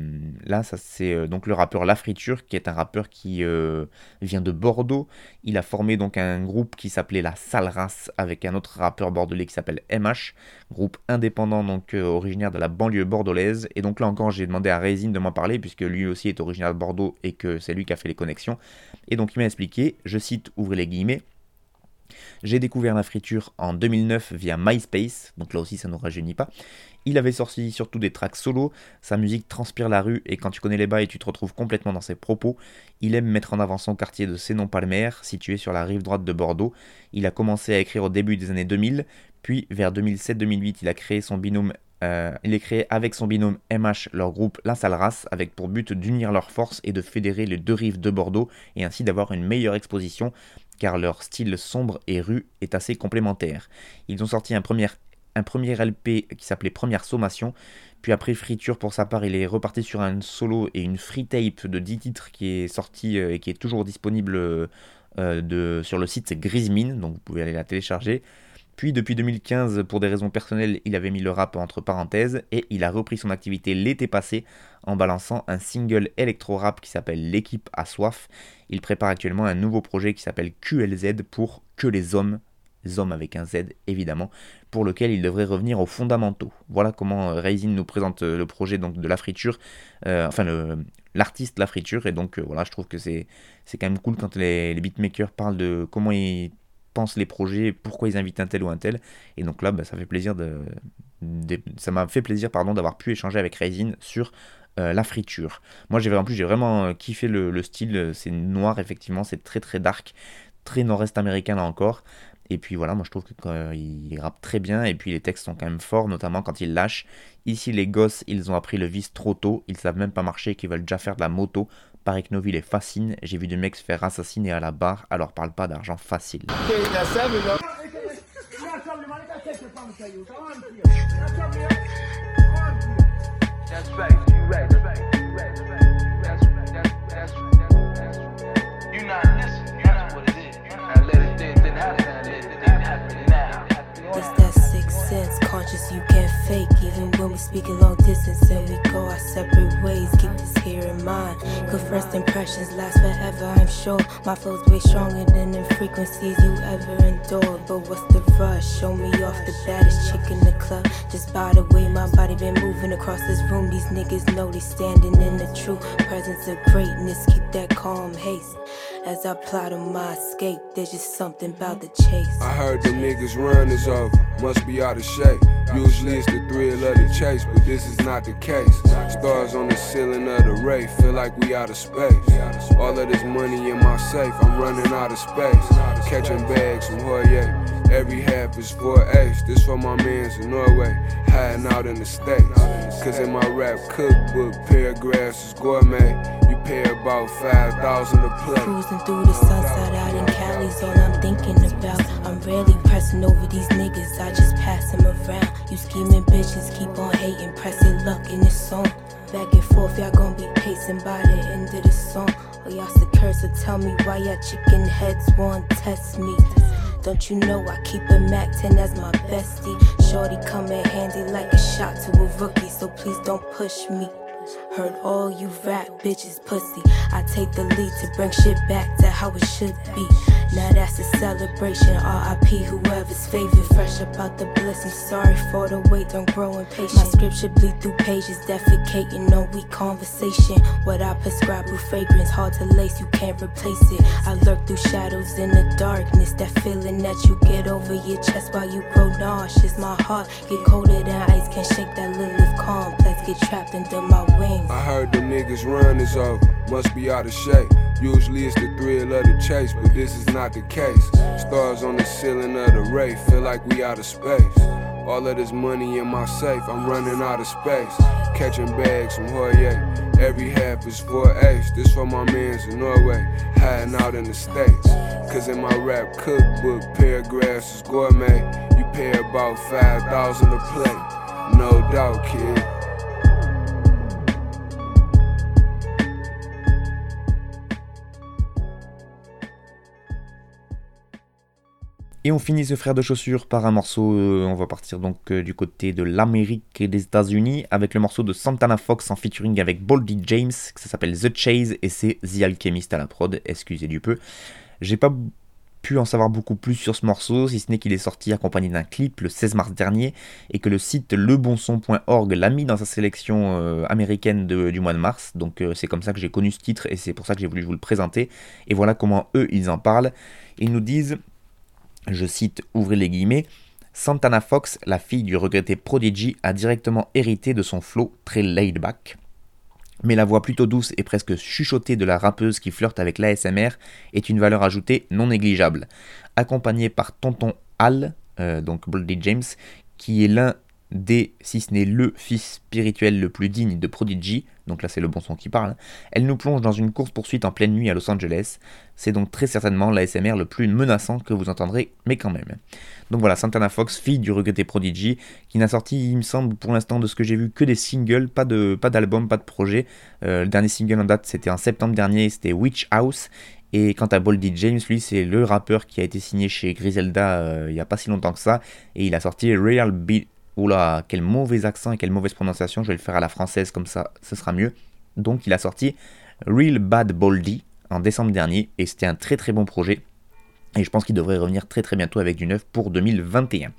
[0.46, 3.86] là, ça c'est euh, donc le rappeur La Friture, qui est un rappeur qui euh,
[4.22, 5.08] vient de Bordeaux.
[5.44, 9.12] Il a formé donc un groupe qui s'appelait La Sale Race avec un autre rappeur
[9.12, 10.34] bordelais qui s'appelle MH,
[10.72, 13.68] groupe indépendant donc originaire de la banlieue bordelaise.
[13.76, 16.39] Et donc là encore, j'ai demandé à Résine de m'en parler puisque lui aussi est
[16.39, 18.58] originaire de Bordeaux et que c'est lui qui a fait les connexions.
[19.08, 21.22] Et donc il m'a expliqué, je cite, ouvrez les guillemets.
[22.44, 26.34] J'ai découvert la friture en 2009 via MySpace, donc là aussi ça ne nous rajeunit
[26.34, 26.50] pas.
[27.06, 28.72] Il avait sorti surtout des tracks solo,
[29.02, 31.94] sa musique transpire la rue et quand tu connais les bails tu te retrouves complètement
[31.94, 32.58] dans ses propos.
[33.02, 36.34] Il aime mettre en avant son quartier de Sénon-Palmer, situé sur la rive droite de
[36.34, 36.74] Bordeaux.
[37.12, 39.06] Il a commencé à écrire au début des années 2000,
[39.41, 41.74] puis vers 2007-2008 il a créé son binôme
[42.04, 45.70] euh, il est créé avec son binôme MH leur groupe La Sale Race avec pour
[45.70, 49.32] but d'unir leurs forces et de fédérer les deux rives de Bordeaux et ainsi d'avoir
[49.32, 50.34] une meilleure exposition
[50.80, 53.70] car leur style sombre et rue est assez complémentaire.
[54.10, 54.89] Ils ont sorti un premier
[55.36, 57.54] LP qui s'appelait Première Sommation.
[58.01, 61.26] Puis après Friture, pour sa part, il est reparti sur un solo et une free
[61.26, 65.99] tape de 10 titres qui est sorti euh, et qui est toujours disponible euh, sur
[65.99, 68.24] le site Grismine, donc vous pouvez aller la télécharger.
[68.76, 72.65] Puis depuis 2015, pour des raisons personnelles, il avait mis le rap entre parenthèses et
[72.69, 74.45] il a repris son activité l'été passé
[74.84, 78.28] en balançant un single électro-rap qui s'appelle L'équipe à soif.
[78.69, 82.39] Il prépare actuellement un nouveau projet qui s'appelle QLZ pour Que les hommes
[82.97, 84.30] hommes avec un Z évidemment,
[84.71, 86.51] pour lequel il devrait revenir aux fondamentaux.
[86.69, 89.57] Voilà comment euh, Raisin nous présente euh, le projet donc, de la friture,
[90.05, 90.45] euh, enfin
[91.15, 93.28] l'artiste La Friture, et donc voilà, je trouve que c'est
[93.80, 96.51] quand même cool quand les, beatmakers parlent de comment ils
[96.94, 99.00] pensent les projets, pourquoi ils invitent un tel ou un tel.
[99.38, 100.36] Et donc là, bah, ça fait plaisir
[101.78, 104.32] ça m'a fait plaisir pardon d'avoir pu échanger avec Raisin sur
[104.80, 105.62] euh, la friture.
[105.89, 109.60] Moi j'ai en plus j'ai vraiment euh, kiffé le, style, c'est noir effectivement, c'est très
[109.60, 110.14] très dark,
[110.64, 112.04] très nord-est américain là encore.
[112.50, 115.56] Et puis voilà, moi je trouve qu'il rappe très bien et puis les textes sont
[115.56, 117.06] quand même forts, notamment quand il lâche.
[117.46, 120.56] Ici les gosses, ils ont appris le vice trop tôt, ils savent même pas marcher,
[120.56, 121.68] qu'ils veulent déjà faire de la moto.
[122.04, 124.72] Pareil que nos villes est fascine, j'ai vu des mecs se faire assassiner à la
[124.72, 126.44] barre, alors parle pas d'argent facile.
[146.48, 146.70] Fake.
[146.84, 150.56] Even when we speak a long distance and we go our separate ways, keep this
[150.64, 151.39] here in mind.
[151.70, 154.00] Good first impressions last forever, I'm sure.
[154.26, 157.66] My flow's way stronger than the frequencies you ever endured.
[157.68, 158.80] But what's the rush?
[158.80, 160.86] Show me off the baddest chick in the club.
[161.10, 164.60] Just by the way my body been moving across this room, these niggas know they
[164.60, 167.26] standing in the true presence of greatness.
[167.28, 168.58] Keep that calm haste.
[169.06, 172.41] As I plot on my escape, there's just something about the chase.
[172.41, 174.10] I heard the niggas run is over,
[174.41, 175.41] must be out of shape.
[175.76, 178.74] Usually it's the thrill of the chase, but this is not the case.
[179.12, 182.16] Stars on the ceiling of the ray, feel like we out of space.
[182.78, 185.68] All of this money in my safe, I'm running out of space.
[186.08, 187.66] Catching bags from Hoyer.
[187.91, 189.41] Every half is for ace.
[189.43, 190.93] This for my mans in Norway,
[191.28, 192.47] hiding out in the States.
[193.04, 198.30] Cause in my rap cookbook, paragraphs is gourmet about 5,000 a.
[198.59, 202.01] Cruising through the sunset out in Cali's all I'm thinking about.
[202.26, 205.49] I'm rarely pressing over these niggas, I just pass them around.
[205.70, 208.86] You scheming bitches keep on hating, pressing luck in this song.
[209.32, 212.34] Back and forth, y'all gon' be pacing by the end of the song.
[212.66, 216.36] Or y'all should curse tell me why y'all chicken heads won't test me.
[217.01, 219.78] Don't you know I keep a Mac 10 as my bestie?
[220.09, 224.07] Shorty come in handy like a shot to a rookie, so please don't push me.
[224.76, 226.82] Heard all you rap bitches pussy.
[227.11, 230.07] I take the lead to bring shit back to how it should be.
[230.55, 231.93] Now that's a celebration.
[231.93, 233.65] RIP, whoever's favorite.
[233.76, 234.84] Fresh about the bliss.
[234.84, 236.95] I'm sorry for the wait, don't grow impatient.
[236.95, 240.59] My scripture bleed through pages, defecating on weak conversation.
[240.86, 244.01] What I prescribe with fragrance, hard to lace, you can't replace it.
[244.26, 246.34] I lurk through shadows in the darkness.
[246.34, 249.78] That feeling that you get over your chest while you grow nauseous.
[249.78, 253.21] My heart get colder than ice, can't shake that Lilith complex.
[253.28, 254.62] Get trapped under my wings.
[254.70, 256.39] I heard the niggas run is over,
[256.70, 257.70] must be out of shape.
[258.01, 261.07] Usually it's the thrill of the chase, but this is not the case.
[261.41, 264.59] Stars on the ceiling of the ray, feel like we out of space.
[265.05, 267.95] All of this money in my safe, I'm running out of space.
[268.36, 271.70] Catching bags from Hoyer, every half is for ace.
[271.72, 273.22] This for my mans in Norway,
[273.57, 274.88] hiding out in the States.
[275.32, 278.39] Cause in my rap cookbook, paragraphs is gourmet.
[278.78, 282.72] You pay about 5,000 a plate, no doubt, kid.
[292.26, 295.17] Et on finit ce frère de chaussures par un morceau, euh, on va partir donc
[295.30, 299.17] euh, du côté de l'Amérique et des États-Unis avec le morceau de Santana Fox en
[299.17, 303.41] featuring avec Boldy James, ça s'appelle The Chase et c'est The Alchemist à la prod,
[303.43, 304.19] excusez du peu.
[304.80, 305.13] J'ai pas
[305.82, 308.69] pu en savoir beaucoup plus sur ce morceau, si ce n'est qu'il est sorti accompagné
[308.69, 310.13] d'un clip le 16 mars dernier
[310.49, 314.97] et que le site lebonson.org l'a mis dans sa sélection euh, américaine du mois de
[314.97, 315.34] mars.
[315.36, 317.47] Donc c'est comme ça que j'ai connu ce titre et c'est pour ça que j'ai
[317.47, 318.30] voulu vous le présenter.
[318.69, 320.13] Et voilà comment eux ils en parlent.
[320.57, 321.17] Ils nous disent
[322.08, 323.45] je cite, ouvrez les guillemets,
[323.93, 328.80] Santana Fox, la fille du regretté Prodigy, a directement hérité de son flow très laid
[328.80, 329.18] back.
[330.04, 333.70] Mais la voix plutôt douce et presque chuchotée de la rappeuse qui flirte avec l'ASMR
[334.14, 335.88] est une valeur ajoutée non négligeable.
[336.36, 339.43] Accompagnée par Tonton Al, euh, donc Bloody James,
[339.97, 340.56] qui est l'un
[340.94, 345.02] des, si ce n'est le fils spirituel le plus digne de Prodigy, donc là c'est
[345.02, 345.76] le bon son qui parle,
[346.12, 348.60] elle nous plonge dans une course-poursuite en pleine nuit à Los Angeles.
[348.96, 352.58] C'est donc très certainement l'ASMR le plus menaçant que vous entendrez, mais quand même.
[353.12, 355.18] Donc voilà, Santana Fox, fille du regretté Prodigy,
[355.50, 357.76] qui n'a sorti, il me semble, pour l'instant de ce que j'ai vu, que des
[357.76, 359.88] singles, pas de pas d'album, pas de projet.
[360.24, 363.30] Euh, le dernier single en date, c'était en septembre dernier, c'était Witch House.
[363.76, 367.39] Et quant à Boldy James, lui, c'est le rappeur qui a été signé chez Griselda
[367.39, 368.62] euh, il n'y a pas si longtemps que ça.
[368.96, 370.28] Et il a sorti Real Beat
[370.58, 373.72] Oula, quel mauvais accent et quelle mauvaise prononciation, je vais le faire à la française
[373.72, 374.74] comme ça, ce sera mieux.
[375.18, 375.95] Donc il a sorti
[376.45, 380.01] Real Bad Boldy en décembre dernier et c'était un très très bon projet.
[380.76, 383.72] Et je pense qu'il devrait revenir très très bientôt avec du neuf pour 2021.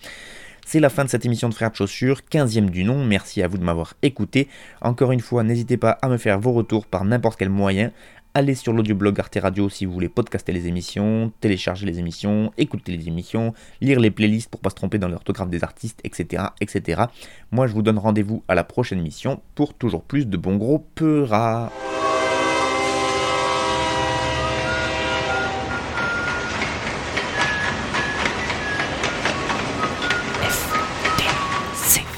[0.67, 3.05] C'est la fin de cette émission de Frères de Chaussures, 15e du nom.
[3.05, 4.49] Merci à vous de m'avoir écouté.
[4.81, 7.91] Encore une fois, n'hésitez pas à me faire vos retours par n'importe quel moyen
[8.35, 12.97] allez sur l'audioblog Arte Radio si vous voulez podcaster les émissions, télécharger les émissions, écouter
[12.97, 17.05] les émissions, lire les playlists pour pas se tromper dans l'orthographe des artistes, etc., etc.
[17.53, 20.85] Moi, je vous donne rendez-vous à la prochaine émission pour toujours plus de bons gros
[20.97, 21.71] peuras.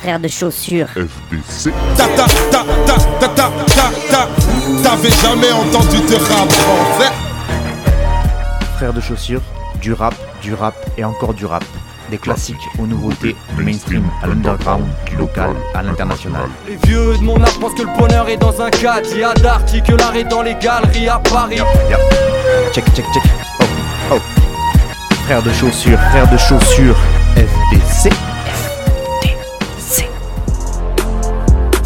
[0.00, 0.86] Frère de chaussures.
[0.90, 1.72] FDC.
[1.96, 4.45] Ta ta ta ta ta ta ta ta.
[4.82, 7.12] T'avais jamais entendu de rap français
[8.76, 9.40] Frère de chaussures,
[9.80, 11.64] du rap, du rap et encore du rap.
[12.10, 16.48] Des classiques aux nouveautés, du mainstream à l'underground, du local à l'international.
[16.66, 19.08] Les vieux de mon âge pensent que le bonheur est dans un cadre.
[19.16, 21.60] Y a d'arty que l'art est dans les galeries à Paris.
[22.72, 23.22] Check, check, check.
[23.60, 23.64] Oh,
[24.14, 24.20] oh.
[25.26, 26.96] Frère de chaussures, frère de chaussures.
[27.36, 28.35] F